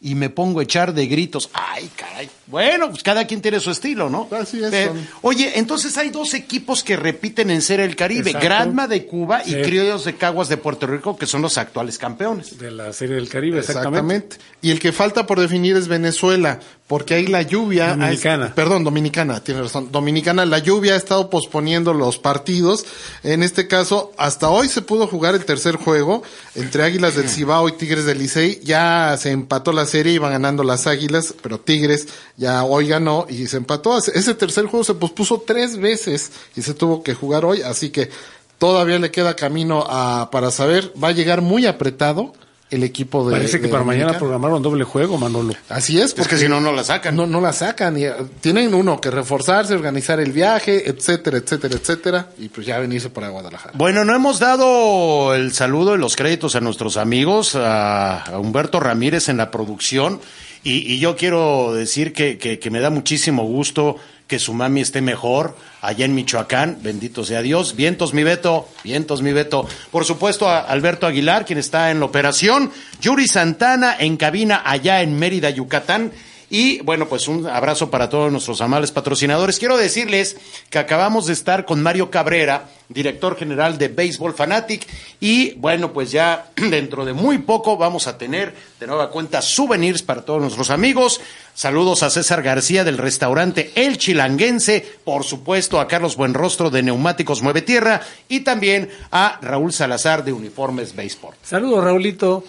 y 0.00 0.14
me 0.14 0.28
pongo 0.28 0.60
a 0.60 0.62
echar 0.62 0.92
de 0.92 1.06
gritos. 1.06 1.48
Ay, 1.54 1.90
caray. 1.96 2.28
Bueno, 2.46 2.90
pues 2.90 3.02
cada 3.02 3.26
quien 3.26 3.40
tiene 3.40 3.60
su 3.60 3.70
estilo, 3.70 4.10
¿no? 4.10 4.28
Así 4.30 4.62
es. 4.62 4.72
Eh, 4.72 4.90
oye, 5.22 5.58
entonces 5.58 5.96
hay 5.96 6.10
dos 6.10 6.34
equipos 6.34 6.84
que 6.84 6.96
repiten 6.96 7.50
en 7.50 7.62
ser 7.62 7.80
el 7.80 7.96
Caribe, 7.96 8.30
Exacto. 8.30 8.46
Granma 8.46 8.86
de 8.88 9.06
Cuba 9.06 9.42
y. 9.44 9.54
Criollos 9.62 10.04
de 10.04 10.14
Caguas 10.14 10.48
de 10.48 10.58
Puerto 10.58 10.86
Rico, 10.86 11.16
que 11.16 11.26
son 11.26 11.42
los 11.42 11.56
actuales 11.58 11.98
campeones. 11.98 12.58
De 12.58 12.70
la 12.70 12.92
Serie 12.92 13.16
del 13.16 13.28
Caribe, 13.28 13.58
exactamente. 13.60 14.36
Exactamente. 14.36 14.36
Y 14.60 14.70
el 14.70 14.78
que 14.78 14.92
falta 14.92 15.26
por 15.26 15.40
definir 15.40 15.76
es 15.76 15.88
Venezuela, 15.88 16.60
porque 16.86 17.14
ahí 17.14 17.26
la 17.26 17.42
lluvia... 17.42 17.96
Dominicana. 17.96 18.54
perdón, 18.54 18.84
Dominicana, 18.84 19.42
tiene 19.42 19.62
razón. 19.62 19.90
Dominicana, 19.90 20.46
la 20.46 20.60
lluvia 20.60 20.94
ha 20.94 20.96
estado 20.96 21.30
posponiendo 21.30 21.92
los 21.92 22.18
partidos. 22.18 22.84
En 23.24 23.42
este 23.42 23.66
caso, 23.66 24.12
hasta 24.16 24.50
hoy 24.50 24.68
se 24.68 24.82
pudo 24.82 25.08
jugar 25.08 25.34
el 25.34 25.44
tercer 25.44 25.76
juego 25.76 26.22
entre 26.54 26.84
Águilas 26.84 27.16
del 27.16 27.28
Cibao 27.28 27.68
y 27.68 27.72
Tigres 27.72 28.04
del 28.04 28.18
Licey. 28.18 28.60
Ya 28.62 29.16
se 29.18 29.32
empató 29.32 29.72
la 29.72 29.84
serie, 29.84 30.12
iban 30.12 30.30
ganando 30.30 30.62
las 30.62 30.86
Águilas, 30.86 31.34
pero 31.42 31.58
Tigres 31.58 32.06
ya 32.36 32.62
hoy 32.62 32.86
ganó 32.86 33.26
y 33.28 33.48
se 33.48 33.56
empató. 33.56 33.98
Ese 33.98 34.34
tercer 34.34 34.66
juego 34.66 34.84
se 34.84 34.94
pospuso 34.94 35.42
tres 35.44 35.78
veces 35.78 36.30
y 36.54 36.62
se 36.62 36.74
tuvo 36.74 37.02
que 37.02 37.14
jugar 37.14 37.44
hoy, 37.44 37.62
así 37.62 37.90
que 37.90 38.10
todavía 38.58 39.00
le 39.00 39.10
queda 39.10 39.34
camino 39.34 39.84
a, 39.88 40.30
para 40.30 40.52
saber. 40.52 40.92
Va 41.02 41.08
a 41.08 41.12
llegar 41.12 41.42
muy 41.42 41.66
apretado 41.66 42.32
el 42.70 42.82
equipo 42.82 43.28
de 43.28 43.36
Parece 43.36 43.58
que 43.60 43.66
de 43.66 43.72
para 43.72 43.84
mañana 43.84 44.18
programaron 44.18 44.60
doble 44.60 44.82
juego, 44.84 45.16
Manolo. 45.18 45.54
Así 45.68 45.98
es, 46.00 46.06
Es 46.06 46.14
porque 46.14 46.30
que 46.34 46.40
si 46.42 46.48
no, 46.48 46.60
no 46.60 46.72
la 46.72 46.82
sacan. 46.82 47.14
no, 47.14 47.24
no 47.26 47.40
la 47.40 47.52
sacan. 47.52 47.96
Y, 47.96 48.04
eh, 48.04 48.12
tienen 48.40 48.74
uno 48.74 49.00
que 49.00 49.10
reforzarse, 49.10 49.74
organizar 49.74 50.18
el 50.18 50.32
viaje, 50.32 50.88
etcétera, 50.90 51.38
etcétera, 51.38 51.74
etcétera, 51.76 52.28
y 52.38 52.48
pues 52.48 52.66
ya 52.66 52.78
venirse 52.78 53.08
para 53.10 53.28
Guadalajara. 53.28 53.72
Bueno, 53.76 54.04
no 54.04 54.14
hemos 54.16 54.38
dado 54.40 55.34
el 55.34 55.52
saludo 55.52 55.94
y 55.94 55.98
los 55.98 56.16
créditos 56.16 56.56
a 56.56 56.60
nuestros 56.60 56.96
amigos, 56.96 57.54
a, 57.54 58.22
a 58.22 58.38
Humberto 58.40 58.80
Ramírez 58.80 59.28
en 59.28 59.36
la 59.36 59.50
producción, 59.52 60.20
y, 60.64 60.92
y 60.92 60.98
yo 60.98 61.14
quiero 61.16 61.72
decir 61.72 62.12
que, 62.12 62.38
que- 62.38 62.58
que 62.58 62.70
me 62.70 62.80
da 62.80 62.90
muchísimo 62.90 63.44
gusto 63.44 63.96
que 64.26 64.38
su 64.38 64.52
mami 64.54 64.80
esté 64.80 65.00
mejor 65.00 65.56
allá 65.80 66.04
en 66.04 66.14
Michoacán, 66.14 66.78
bendito 66.82 67.24
sea 67.24 67.42
Dios. 67.42 67.76
Vientos 67.76 68.12
mi 68.12 68.24
Beto, 68.24 68.68
vientos 68.82 69.22
mi 69.22 69.32
Beto. 69.32 69.66
Por 69.90 70.04
supuesto 70.04 70.48
a 70.48 70.60
Alberto 70.60 71.06
Aguilar, 71.06 71.44
quien 71.44 71.58
está 71.58 71.90
en 71.90 72.00
la 72.00 72.06
operación, 72.06 72.72
Yuri 73.00 73.28
Santana 73.28 73.96
en 73.98 74.16
cabina 74.16 74.62
allá 74.64 75.02
en 75.02 75.18
Mérida, 75.18 75.50
Yucatán. 75.50 76.12
Y 76.48 76.80
bueno, 76.82 77.08
pues 77.08 77.26
un 77.28 77.46
abrazo 77.46 77.90
para 77.90 78.08
todos 78.08 78.30
nuestros 78.30 78.60
amables 78.60 78.92
patrocinadores. 78.92 79.58
Quiero 79.58 79.76
decirles 79.76 80.36
que 80.70 80.78
acabamos 80.78 81.26
de 81.26 81.32
estar 81.32 81.64
con 81.64 81.82
Mario 81.82 82.10
Cabrera, 82.10 82.68
director 82.88 83.36
general 83.36 83.78
de 83.78 83.88
Baseball 83.88 84.32
Fanatic. 84.32 84.86
Y 85.18 85.54
bueno, 85.54 85.92
pues 85.92 86.12
ya 86.12 86.50
dentro 86.56 87.04
de 87.04 87.14
muy 87.14 87.38
poco 87.38 87.76
vamos 87.76 88.06
a 88.06 88.16
tener 88.16 88.54
de 88.78 88.86
nueva 88.86 89.10
cuenta 89.10 89.42
souvenirs 89.42 90.02
para 90.02 90.22
todos 90.22 90.40
nuestros 90.40 90.70
amigos. 90.70 91.20
Saludos 91.54 92.02
a 92.02 92.10
César 92.10 92.42
García 92.42 92.84
del 92.84 92.98
restaurante 92.98 93.72
El 93.74 93.98
Chilanguense, 93.98 94.86
por 95.04 95.24
supuesto 95.24 95.80
a 95.80 95.88
Carlos 95.88 96.16
Buenrostro 96.16 96.70
de 96.70 96.82
Neumáticos 96.82 97.42
Mueve 97.42 97.62
Tierra 97.62 98.02
y 98.28 98.40
también 98.40 98.90
a 99.10 99.38
Raúl 99.42 99.72
Salazar 99.72 100.24
de 100.24 100.32
Uniformes 100.32 100.94
Baseball. 100.94 101.34
Saludos, 101.42 101.82
Raulito. 101.82 102.44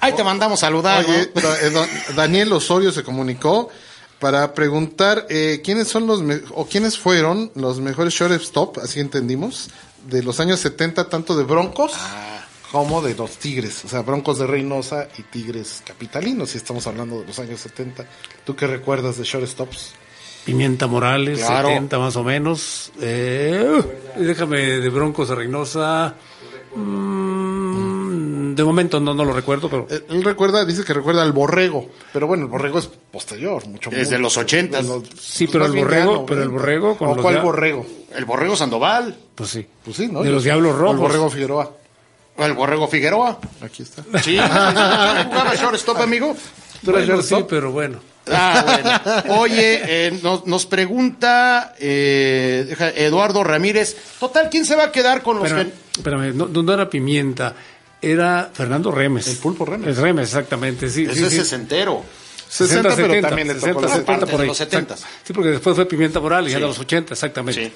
Ahí 0.00 0.12
te 0.12 0.22
mandamos 0.24 0.60
saludar. 0.60 1.04
Oye, 1.04 1.18
¿no? 1.26 1.26
pero, 1.34 1.54
eh, 1.54 1.88
Daniel 2.14 2.52
Osorio 2.52 2.92
se 2.92 3.02
comunicó 3.02 3.68
para 4.18 4.52
preguntar 4.54 5.26
eh, 5.30 5.60
quiénes 5.64 5.88
son 5.88 6.06
los 6.06 6.22
me- 6.22 6.40
o 6.54 6.66
quiénes 6.66 6.98
fueron 6.98 7.50
los 7.54 7.80
mejores 7.80 8.14
shortstop, 8.14 8.78
así 8.78 9.00
entendimos, 9.00 9.70
de 10.06 10.22
los 10.22 10.40
años 10.40 10.60
70, 10.60 11.08
tanto 11.08 11.36
de 11.36 11.44
Broncos 11.44 11.92
como 12.72 13.00
de 13.00 13.14
los 13.14 13.38
Tigres, 13.38 13.84
o 13.84 13.88
sea, 13.88 14.02
Broncos 14.02 14.38
de 14.38 14.46
Reynosa 14.46 15.08
y 15.18 15.22
Tigres 15.22 15.82
Capitalinos, 15.86 16.50
si 16.50 16.58
estamos 16.58 16.86
hablando 16.86 17.20
de 17.20 17.26
los 17.26 17.38
años 17.38 17.60
70. 17.60 18.04
¿Tú 18.44 18.54
qué 18.56 18.66
recuerdas 18.66 19.16
de 19.16 19.24
shortstops? 19.24 19.92
Pimienta 20.44 20.86
Morales, 20.86 21.38
Claro. 21.40 21.68
70 21.68 21.98
más 21.98 22.16
o 22.16 22.24
menos. 22.24 22.92
Eh, 23.00 23.82
déjame 24.16 24.58
de 24.80 24.88
Broncos 24.90 25.28
de 25.30 25.34
Reynosa. 25.34 26.14
Mm, 26.74 27.47
de 28.54 28.64
momento 28.64 29.00
no, 29.00 29.14
no 29.14 29.24
lo 29.24 29.32
recuerdo, 29.32 29.68
pero 29.68 29.86
Él, 29.90 30.04
él 30.10 30.24
recuerda, 30.24 30.64
dice 30.64 30.84
que 30.84 30.92
recuerda 30.94 31.22
al 31.22 31.32
Borrego, 31.32 31.88
pero 32.12 32.26
bueno, 32.26 32.44
el 32.44 32.50
Borrego 32.50 32.78
es 32.78 32.86
posterior, 33.10 33.66
mucho 33.66 33.90
Es 33.90 34.10
de 34.10 34.18
los 34.18 34.36
ochentas. 34.36 34.86
Sí, 35.20 35.46
pero 35.46 35.66
el 35.66 35.72
Borrego- 35.72 36.24
pero 36.26 36.42
el 36.42 36.48
90. 36.48 36.50
Borrego 36.50 36.96
con 36.98 37.08
¿O 37.08 37.14
los 37.14 37.22
cuál 37.22 37.40
Borrego? 37.40 37.86
El 38.14 38.24
Borrego 38.24 38.56
Sandoval. 38.56 39.16
pues 39.34 39.50
sí. 39.50 39.66
Pues 39.84 39.96
sí, 39.96 40.08
¿no? 40.08 40.20
De 40.20 40.26
Yo- 40.28 40.34
los 40.34 40.44
Diablos 40.44 40.72
o 40.72 40.74
El 40.74 40.80
Rojos. 40.80 40.98
Borrego 41.00 41.30
Figueroa. 41.30 41.72
O 42.36 42.44
el 42.44 42.52
Borrego 42.52 42.86
Figueroa. 42.88 43.38
Aquí 43.60 43.82
está. 43.82 44.02
Sí, 44.22 44.36
jugaba 44.38 45.54
shortstop, 45.56 46.00
amigo. 46.00 46.36
¿Tú 46.84 46.90
eres 46.92 47.06
Bueno, 47.06 47.22
sí, 47.22 47.28
shortstop? 47.30 47.48
pero 47.50 47.72
bueno. 47.72 47.98
Ah, 48.30 48.62
bueno. 49.24 49.40
Oye, 49.40 49.80
eh, 50.06 50.20
nos, 50.22 50.46
nos 50.46 50.66
pregunta 50.66 51.74
eh, 51.80 52.76
Eduardo 52.96 53.42
Ramírez. 53.42 53.96
Total, 54.20 54.48
¿quién 54.50 54.64
se 54.66 54.76
va 54.76 54.84
a 54.84 54.92
quedar 54.92 55.22
con 55.22 55.38
los 55.38 55.46
Espérame, 55.46 55.70
que- 55.70 55.98
espérame, 56.00 56.34
no, 56.36 56.46
no 56.62 56.72
era 56.74 56.88
Pimienta, 56.90 57.54
era 58.00 58.50
Fernando 58.52 58.90
Remes. 58.90 59.28
El 59.28 59.36
Pulpo 59.38 59.64
Remes. 59.64 59.96
El 59.96 60.02
Remes, 60.02 60.28
exactamente, 60.28 60.88
sí. 60.88 61.04
Ese 61.04 61.14
sí, 61.14 61.24
es 61.24 61.30
sí. 61.30 61.36
sesentero. 61.38 62.04
60, 62.48 62.96
pero 62.96 63.20
también 63.20 63.48
le 63.48 63.54
tocó 63.54 63.80
60, 63.80 63.80
la 63.82 63.88
70 63.88 64.06
parte 64.06 64.26
por 64.26 64.36
de 64.36 64.42
ahí. 64.42 64.48
los 64.48 64.56
70. 64.56 64.94
exacto. 64.94 65.16
Sí, 65.24 65.32
porque 65.34 65.50
después 65.50 65.76
fue 65.76 65.86
Pimienta 65.86 66.18
Morales, 66.20 66.50
ya 66.50 66.56
Sí. 66.58 66.62
de 66.62 66.68
los 66.68 66.78
80, 66.78 67.12
exactamente. 67.14 67.64
Sí. 67.66 67.72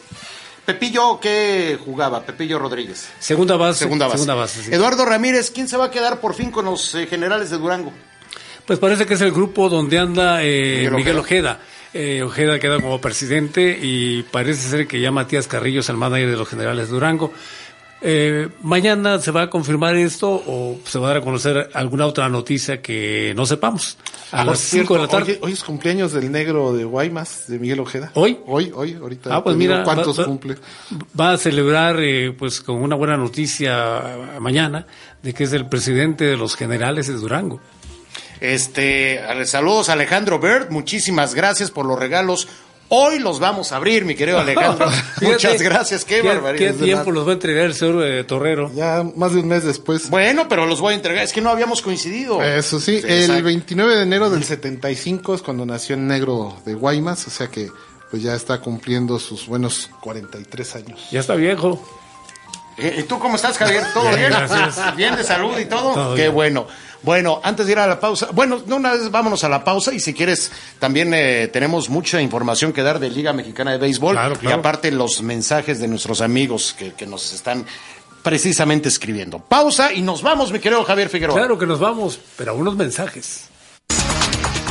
Pepillo, 0.65 1.19
¿qué 1.21 1.79
jugaba? 1.85 2.23
Pepillo 2.23 2.59
Rodríguez. 2.59 3.09
Segunda 3.19 3.57
base. 3.57 3.81
Segunda 3.81 4.07
base. 4.07 4.19
Segunda 4.19 4.35
base, 4.35 4.63
sí. 4.63 4.71
Eduardo 4.73 5.05
Ramírez, 5.05 5.51
¿quién 5.51 5.69
se 5.69 5.77
va 5.77 5.87
a 5.87 5.91
quedar 5.91 6.21
por 6.21 6.35
fin 6.35 6.51
con 6.51 6.65
los 6.65 6.95
eh, 6.95 7.07
generales 7.07 7.51
de 7.51 7.59
Durango? 7.59 7.93
Pues 8.65 8.79
parece 8.79 9.05
que 9.07 9.15
es 9.15 9.21
el 9.21 9.33
grupo 9.33 9.69
donde 9.69 9.99
anda 9.99 10.39
eh, 10.43 10.89
Miguel. 10.95 11.19
Ojeda. 11.19 11.59
Eh, 11.93 12.23
Ojeda 12.23 12.59
queda 12.59 12.81
como 12.81 12.99
presidente 13.01 13.77
y 13.83 14.23
parece 14.23 14.71
ser 14.71 14.87
que 14.87 15.01
ya 15.01 15.11
Matías 15.11 15.47
Carrillo 15.49 15.81
es 15.81 15.89
el 15.91 15.97
manager 15.99 16.31
de 16.31 16.37
los 16.37 16.49
generales 16.49 16.87
de 16.87 16.93
Durango. 16.95 17.33
Eh, 18.05 18.49
mañana 18.63 19.21
se 19.21 19.31
va 19.31 19.43
a 19.43 19.51
confirmar 19.51 19.95
esto 19.95 20.29
o 20.47 20.77
se 20.85 20.99
va 20.99 21.07
a 21.07 21.09
dar 21.11 21.17
a 21.19 21.21
conocer 21.21 21.71
alguna 21.73 22.07
otra 22.07 22.29
noticia 22.29 22.83
que 22.83 23.33
no 23.37 23.47
sepamos. 23.47 23.97
A 24.33 24.39
Por 24.39 24.47
las 24.47 24.59
5 24.59 24.95
de 24.95 25.01
la 25.01 25.09
tarde. 25.09 25.33
Hoy, 25.35 25.39
hoy 25.43 25.53
es 25.53 25.63
cumpleaños 25.63 26.13
del 26.13 26.33
negro 26.33 26.73
de 26.73 26.83
Guaymas, 26.85 27.45
de 27.47 27.59
Miguel 27.61 27.79
Ojeda. 27.81 28.11
¿Hoy? 28.15 28.39
Hoy, 28.47 28.73
hoy, 28.75 28.95
ahorita. 29.01 29.35
Ah, 29.37 29.45
pues 29.45 29.55
mira, 29.57 29.85
¿Cuántos 29.85 30.19
va- 30.19 30.23
va- 30.23 30.29
cumple? 30.29 30.57
Va 31.19 31.33
a 31.33 31.39
celebrar, 31.39 31.97
eh, 32.01 32.33
pues, 32.37 32.61
con 32.61 32.77
una 32.83 32.97
buena 32.97 33.17
noticia 33.17 34.01
eh, 34.37 34.41
mañana 34.41 34.87
de 35.23 35.33
que 35.33 35.45
es 35.45 35.53
el 35.53 35.69
presidente 35.69 36.25
de 36.25 36.37
los 36.37 36.57
generales 36.57 37.07
de 37.07 37.15
Durango. 37.15 37.61
Este, 38.41 39.21
saludos 39.45 39.89
a 39.89 39.93
Alejandro 39.93 40.41
Bird, 40.41 40.71
muchísimas 40.71 41.35
gracias 41.35 41.71
por 41.71 41.87
los 41.87 41.97
regalos. 41.99 42.49
Hoy 42.95 43.21
los 43.21 43.41
vamos 43.41 43.73
a 43.73 43.77
abrir, 43.77 44.05
mi 44.05 44.15
querido 44.15 44.39
Alejandro. 44.39 44.87
Muchas 45.23 45.63
gracias, 45.63 46.05
qué, 46.05 46.21
barbaridad. 46.21 46.75
¿Qué 46.75 46.85
tiempo 46.85 47.11
los 47.11 47.27
va 47.27 47.31
a 47.31 47.33
entregar 47.33 47.65
el 47.65 47.73
señor 47.73 48.05
eh, 48.05 48.23
Torrero? 48.25 48.71
Ya 48.75 49.03
más 49.17 49.33
de 49.33 49.41
un 49.41 49.49
mes 49.49 49.65
después. 49.65 50.11
Bueno, 50.11 50.47
pero 50.47 50.67
los 50.67 50.79
voy 50.83 50.93
a 50.93 50.97
entregar, 50.97 51.25
es 51.25 51.33
que 51.33 51.41
no 51.41 51.49
habíamos 51.49 51.81
coincidido. 51.81 52.43
Eso 52.43 52.81
sí, 52.81 53.01
el 53.03 53.23
exacto. 53.23 53.45
29 53.45 53.97
de 53.97 54.03
enero 54.03 54.29
del 54.29 54.45
75 54.45 55.37
es 55.37 55.41
cuando 55.41 55.65
nació 55.65 55.95
el 55.95 56.07
negro 56.07 56.55
de 56.67 56.75
Guaymas, 56.75 57.27
o 57.27 57.31
sea 57.31 57.47
que 57.47 57.71
pues 58.11 58.23
ya 58.23 58.35
está 58.35 58.61
cumpliendo 58.61 59.19
sus 59.19 59.47
buenos 59.47 59.89
43 60.03 60.77
años. 60.77 61.09
Ya 61.11 61.21
está 61.21 61.35
viejo. 61.35 61.83
Eh, 62.77 62.97
¿Y 62.99 63.03
tú 63.05 63.19
cómo 63.19 63.37
estás, 63.37 63.57
Javier? 63.57 63.85
¿Todo 63.95 64.05
Bien, 64.09 64.17
bien? 64.19 64.31
gracias. 64.33 64.97
¿Bien 64.97 65.17
de 65.17 65.25
salud 65.25 65.59
y 65.59 65.65
todo? 65.65 65.95
Todo 65.95 66.15
Qué 66.15 66.25
bien. 66.25 66.35
bueno. 66.35 66.67
Bueno, 67.03 67.41
antes 67.43 67.67
de 67.67 67.73
ir 67.73 67.79
a 67.79 67.87
la 67.87 67.99
pausa, 67.99 68.29
bueno, 68.33 68.59
de 68.61 68.73
una 68.75 68.93
vez 68.93 69.11
vámonos 69.11 69.43
a 69.45 69.49
la 69.49 69.65
pausa 69.65 69.93
y 69.93 69.99
si 70.01 70.15
quieres, 70.15 70.53
también 70.79 71.13
eh, 71.15 71.49
tenemos 71.53 71.89
mucha 71.89 72.21
información 72.23 72.73
que 72.73 72.83
dar 72.83 72.99
de 73.01 73.11
Liga 73.11 73.33
Mexicana 73.33 73.73
de 73.73 73.79
Béisbol 73.79 74.15
Claro, 74.15 74.37
claro. 74.37 74.57
y 74.57 74.59
aparte 74.59 74.91
los 74.93 75.21
mensajes 75.23 75.81
de 75.81 75.89
nuestros 75.89 76.21
amigos 76.21 76.75
que, 76.79 76.93
que 76.95 77.07
nos 77.07 77.33
están 77.33 77.67
precisamente 78.23 78.89
escribiendo. 78.89 79.41
Pausa 79.41 79.93
y 79.93 80.01
nos 80.03 80.23
vamos, 80.23 80.53
mi 80.53 80.61
querido 80.61 80.85
Javier 80.85 81.09
Figueroa. 81.09 81.37
Claro 81.37 81.59
que 81.59 81.67
nos 81.67 81.81
vamos, 81.81 82.21
pero 82.37 82.53
a 82.53 82.55
unos 82.55 82.77
mensajes. 82.77 83.49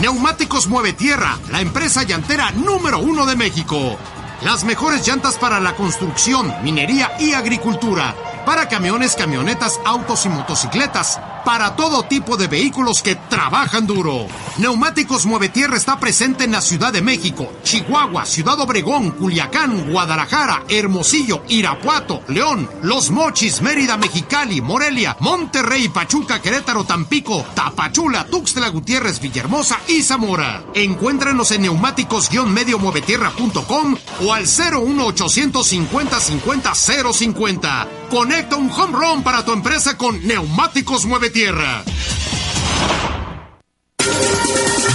Neumáticos 0.01 0.67
Mueve 0.67 0.93
Tierra, 0.93 1.38
la 1.51 1.61
empresa 1.61 2.03
llantera 2.03 2.51
número 2.51 2.99
uno 2.99 3.25
de 3.25 3.36
México. 3.36 3.97
Las 4.43 4.63
mejores 4.63 5.05
llantas 5.05 5.38
para 5.38 5.59
la 5.59 5.75
construcción, 5.75 6.51
minería 6.63 7.11
y 7.19 7.34
agricultura. 7.34 8.15
Para 8.46 8.68
camiones, 8.68 9.16
camionetas, 9.16 9.80
autos 9.86 10.26
y 10.26 10.30
motocicletas. 10.30 11.20
Para 11.46 11.76
todo 11.76 12.04
tipo 12.04 12.38
de 12.38 12.48
vehículos 12.48 13.02
que 13.02 13.16
trabajan 13.16 13.88
duro. 13.88 14.28
Neumáticos 14.58 15.26
Mueve 15.26 15.50
Tierra 15.50 15.76
está 15.76 16.00
presente 16.00 16.44
en 16.44 16.52
la 16.52 16.62
Ciudad 16.62 16.94
de 16.94 17.02
México, 17.02 17.52
Chihuahua, 17.64 18.26
Ciudad 18.26 18.60
Obregón, 18.60 19.12
Culiacán, 19.12 19.92
Guadalajara, 19.92 20.64
Hermosillo, 20.70 21.42
Irapuato, 21.48 22.22
León, 22.28 22.70
Los 22.84 23.10
Mochis, 23.10 23.62
Mérida, 23.62 23.98
Mexicali, 23.98 24.62
Morelia, 24.62 25.18
Monterrey, 25.20 25.89
Pachuca, 25.89 26.39
Querétaro, 26.42 26.84
Tampico, 26.84 27.44
Tapachula, 27.56 28.26
Tuxtla 28.26 28.70
Gutiérrez, 28.70 29.20
Villahermosa 29.20 29.80
y 29.88 30.04
Zamora. 30.04 30.64
Encuéntranos 30.76 31.50
en 31.52 31.64
neumáticos-muevetierra.com 31.64 33.96
o 34.26 34.34
al 34.34 34.44
01850 34.44 36.20
50 36.20 36.76
050. 36.76 37.88
Conecta 38.32 38.55
un 38.55 38.71
home 38.71 38.97
run 38.97 39.23
para 39.23 39.43
tu 39.43 39.51
empresa 39.51 39.97
con 39.97 40.25
Neumáticos 40.25 41.05
Mueve 41.05 41.29
Tierra. 41.32 41.84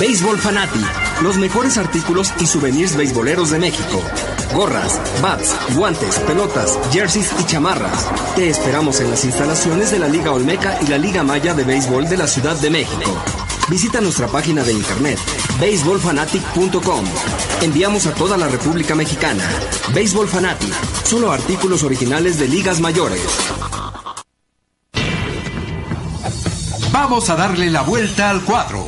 Béisbol 0.00 0.38
Fanatic, 0.38 0.82
los 1.20 1.36
mejores 1.36 1.76
artículos 1.76 2.32
y 2.40 2.46
souvenirs 2.46 2.96
beisboleros 2.96 3.50
de 3.50 3.58
México. 3.58 4.00
Gorras, 4.54 4.98
bats, 5.20 5.54
guantes, 5.74 6.18
pelotas, 6.20 6.78
jerseys 6.90 7.30
y 7.38 7.44
chamarras. 7.44 8.08
Te 8.36 8.48
esperamos 8.48 9.00
en 9.00 9.10
las 9.10 9.22
instalaciones 9.26 9.90
de 9.90 9.98
la 9.98 10.08
Liga 10.08 10.32
Olmeca 10.32 10.78
y 10.80 10.86
la 10.86 10.96
Liga 10.96 11.22
Maya 11.22 11.52
de 11.52 11.64
Béisbol 11.64 12.08
de 12.08 12.16
la 12.16 12.26
Ciudad 12.28 12.56
de 12.56 12.70
México. 12.70 13.45
Visita 13.68 14.00
nuestra 14.00 14.28
página 14.28 14.62
de 14.62 14.72
internet, 14.72 15.18
baseballfanatic.com. 15.58 17.04
Enviamos 17.62 18.06
a 18.06 18.14
toda 18.14 18.36
la 18.36 18.46
República 18.46 18.94
Mexicana. 18.94 19.42
Béisbol 19.92 20.28
Fanatic, 20.28 20.72
solo 21.04 21.32
artículos 21.32 21.82
originales 21.82 22.38
de 22.38 22.46
ligas 22.46 22.80
mayores. 22.80 23.20
Vamos 26.92 27.28
a 27.28 27.34
darle 27.34 27.68
la 27.70 27.82
vuelta 27.82 28.30
al 28.30 28.42
cuadro. 28.42 28.86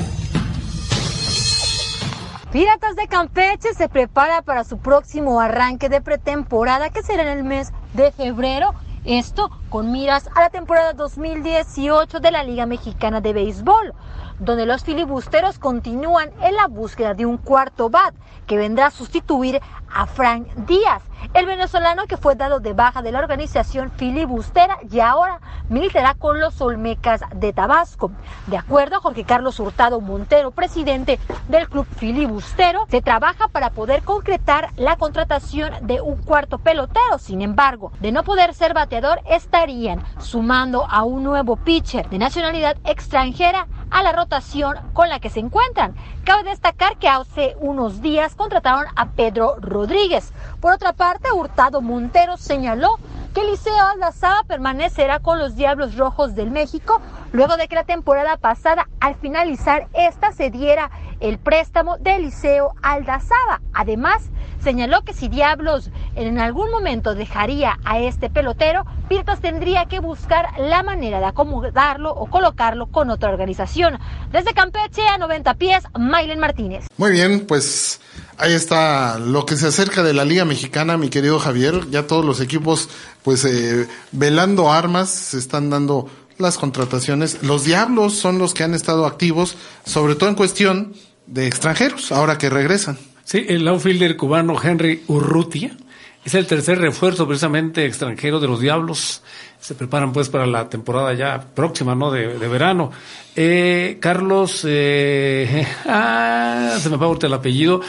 Piratas 2.52 2.94
de 2.94 3.08
Campeche 3.08 3.74
se 3.74 3.88
prepara 3.88 4.42
para 4.42 4.62
su 4.62 4.78
próximo 4.78 5.40
arranque 5.40 5.88
de 5.88 6.00
pretemporada 6.00 6.90
que 6.90 7.02
será 7.02 7.22
en 7.22 7.38
el 7.38 7.42
mes 7.42 7.72
de 7.94 8.12
febrero. 8.12 8.74
Esto 9.04 9.50
con 9.70 9.90
miras 9.90 10.28
a 10.34 10.40
la 10.40 10.50
temporada 10.50 10.92
2018 10.92 12.20
de 12.20 12.30
la 12.30 12.44
Liga 12.44 12.66
Mexicana 12.66 13.20
de 13.20 13.32
Béisbol, 13.32 13.94
donde 14.38 14.66
los 14.66 14.84
filibusteros 14.84 15.58
continúan 15.58 16.30
en 16.40 16.54
la 16.54 16.66
búsqueda 16.66 17.14
de 17.14 17.26
un 17.26 17.38
cuarto 17.38 17.90
bat 17.90 18.14
que 18.46 18.56
vendrá 18.56 18.86
a 18.86 18.90
sustituir 18.90 19.60
a 19.92 20.06
Frank 20.06 20.46
Díaz, 20.66 21.02
el 21.34 21.46
venezolano 21.46 22.06
que 22.06 22.16
fue 22.16 22.34
dado 22.34 22.60
de 22.60 22.72
baja 22.72 23.02
de 23.02 23.12
la 23.12 23.18
organización 23.18 23.90
filibustera 23.90 24.78
y 24.90 25.00
ahora 25.00 25.40
militará 25.68 26.14
con 26.14 26.40
los 26.40 26.60
Olmecas 26.60 27.20
de 27.34 27.52
Tabasco. 27.52 28.10
De 28.46 28.56
acuerdo 28.56 28.96
a 28.96 29.00
Jorge 29.00 29.24
Carlos 29.24 29.60
Hurtado 29.60 30.00
Montero, 30.00 30.50
presidente 30.50 31.18
del 31.48 31.68
club 31.68 31.86
filibustero, 31.96 32.86
se 32.88 33.02
trabaja 33.02 33.48
para 33.48 33.70
poder 33.70 34.02
concretar 34.02 34.70
la 34.76 34.96
contratación 34.96 35.72
de 35.82 36.00
un 36.00 36.16
cuarto 36.16 36.58
pelotero. 36.58 37.18
Sin 37.18 37.42
embargo, 37.42 37.92
de 38.00 38.12
no 38.12 38.22
poder 38.22 38.54
ser 38.54 38.74
bateador, 38.74 39.20
estarían 39.28 40.02
sumando 40.18 40.86
a 40.88 41.02
un 41.02 41.22
nuevo 41.24 41.56
pitcher 41.56 42.08
de 42.08 42.18
nacionalidad 42.18 42.76
extranjera 42.84 43.66
a 43.90 44.02
la 44.02 44.12
rotación 44.12 44.76
con 44.92 45.08
la 45.08 45.20
que 45.20 45.30
se 45.30 45.40
encuentran. 45.40 45.94
Cabe 46.24 46.44
destacar 46.44 46.96
que 46.98 47.08
hace 47.08 47.56
unos 47.60 48.00
días 48.00 48.34
contrataron 48.34 48.86
a 48.96 49.10
Pedro 49.10 49.56
Rodríguez. 49.60 50.32
Por 50.60 50.72
otra 50.72 50.92
parte, 50.92 51.30
Hurtado 51.32 51.80
Montero 51.80 52.36
señaló 52.36 52.98
que 53.34 53.44
Liceo 53.44 53.86
Aldazaba 53.86 54.42
permanecerá 54.44 55.20
con 55.20 55.38
los 55.38 55.54
Diablos 55.54 55.96
Rojos 55.96 56.34
del 56.34 56.50
México 56.50 57.00
luego 57.32 57.56
de 57.56 57.68
que 57.68 57.74
la 57.74 57.84
temporada 57.84 58.36
pasada, 58.36 58.88
al 59.00 59.14
finalizar 59.16 59.88
esta, 59.92 60.32
se 60.32 60.50
diera 60.50 60.90
el 61.20 61.38
préstamo 61.38 61.98
de 61.98 62.18
Liceo 62.18 62.74
Aldazaba. 62.82 63.60
Además, 63.72 64.30
señaló 64.62 65.02
que 65.02 65.12
si 65.12 65.28
Diablos 65.28 65.90
en 66.14 66.38
algún 66.38 66.70
momento 66.70 67.14
dejaría 67.14 67.78
a 67.84 67.98
este 67.98 68.30
pelotero, 68.30 68.84
Piratas 69.08 69.40
tendría 69.40 69.86
que 69.86 70.00
buscar 70.00 70.46
la 70.58 70.82
manera 70.82 71.18
de 71.18 71.26
acomodarlo 71.26 72.12
o 72.12 72.26
colocarlo 72.26 72.86
con 72.86 73.10
otra 73.10 73.30
organización. 73.30 73.98
Desde 74.30 74.52
Campeche 74.52 75.06
a 75.08 75.18
90 75.18 75.54
pies, 75.54 75.84
Maylen 75.98 76.38
Martínez. 76.38 76.86
Muy 76.96 77.12
bien, 77.12 77.46
pues 77.46 78.00
ahí 78.36 78.52
está 78.52 79.18
lo 79.18 79.46
que 79.46 79.56
se 79.56 79.68
acerca 79.68 80.02
de 80.02 80.14
la 80.14 80.24
Liga 80.24 80.44
Mexicana, 80.44 80.96
mi 80.96 81.08
querido 81.08 81.38
Javier. 81.38 81.88
Ya 81.90 82.06
todos 82.06 82.24
los 82.24 82.40
equipos, 82.40 82.88
pues, 83.22 83.44
eh, 83.44 83.88
velando 84.12 84.70
armas, 84.70 85.08
se 85.08 85.38
están 85.38 85.70
dando 85.70 86.08
las 86.38 86.58
contrataciones. 86.58 87.42
Los 87.42 87.64
Diablos 87.64 88.14
son 88.14 88.38
los 88.38 88.54
que 88.54 88.64
han 88.64 88.74
estado 88.74 89.06
activos, 89.06 89.56
sobre 89.84 90.14
todo 90.14 90.28
en 90.28 90.34
cuestión 90.34 90.94
de 91.26 91.46
extranjeros, 91.46 92.12
ahora 92.12 92.38
que 92.38 92.48
regresan. 92.50 92.98
Sí, 93.24 93.44
el 93.48 93.66
outfielder 93.68 94.16
cubano 94.16 94.56
Henry 94.62 95.02
Urrutia 95.08 95.76
es 96.24 96.34
el 96.34 96.46
tercer 96.46 96.78
refuerzo 96.78 97.26
precisamente 97.26 97.84
extranjero 97.84 98.40
de 98.40 98.48
los 98.48 98.60
Diablos. 98.60 99.22
Se 99.60 99.74
preparan 99.74 100.12
pues 100.12 100.28
para 100.28 100.46
la 100.46 100.68
temporada 100.70 101.12
ya 101.14 101.40
próxima, 101.54 101.94
¿no? 101.94 102.10
De, 102.10 102.38
de 102.38 102.48
verano. 102.48 102.90
Eh, 103.36 103.98
Carlos, 104.00 104.62
eh, 104.66 105.66
ah, 105.86 106.78
se 106.80 106.88
me 106.90 106.96
va 106.96 107.06
ahorita 107.06 107.26
el 107.26 107.34
apellido. 107.34 107.80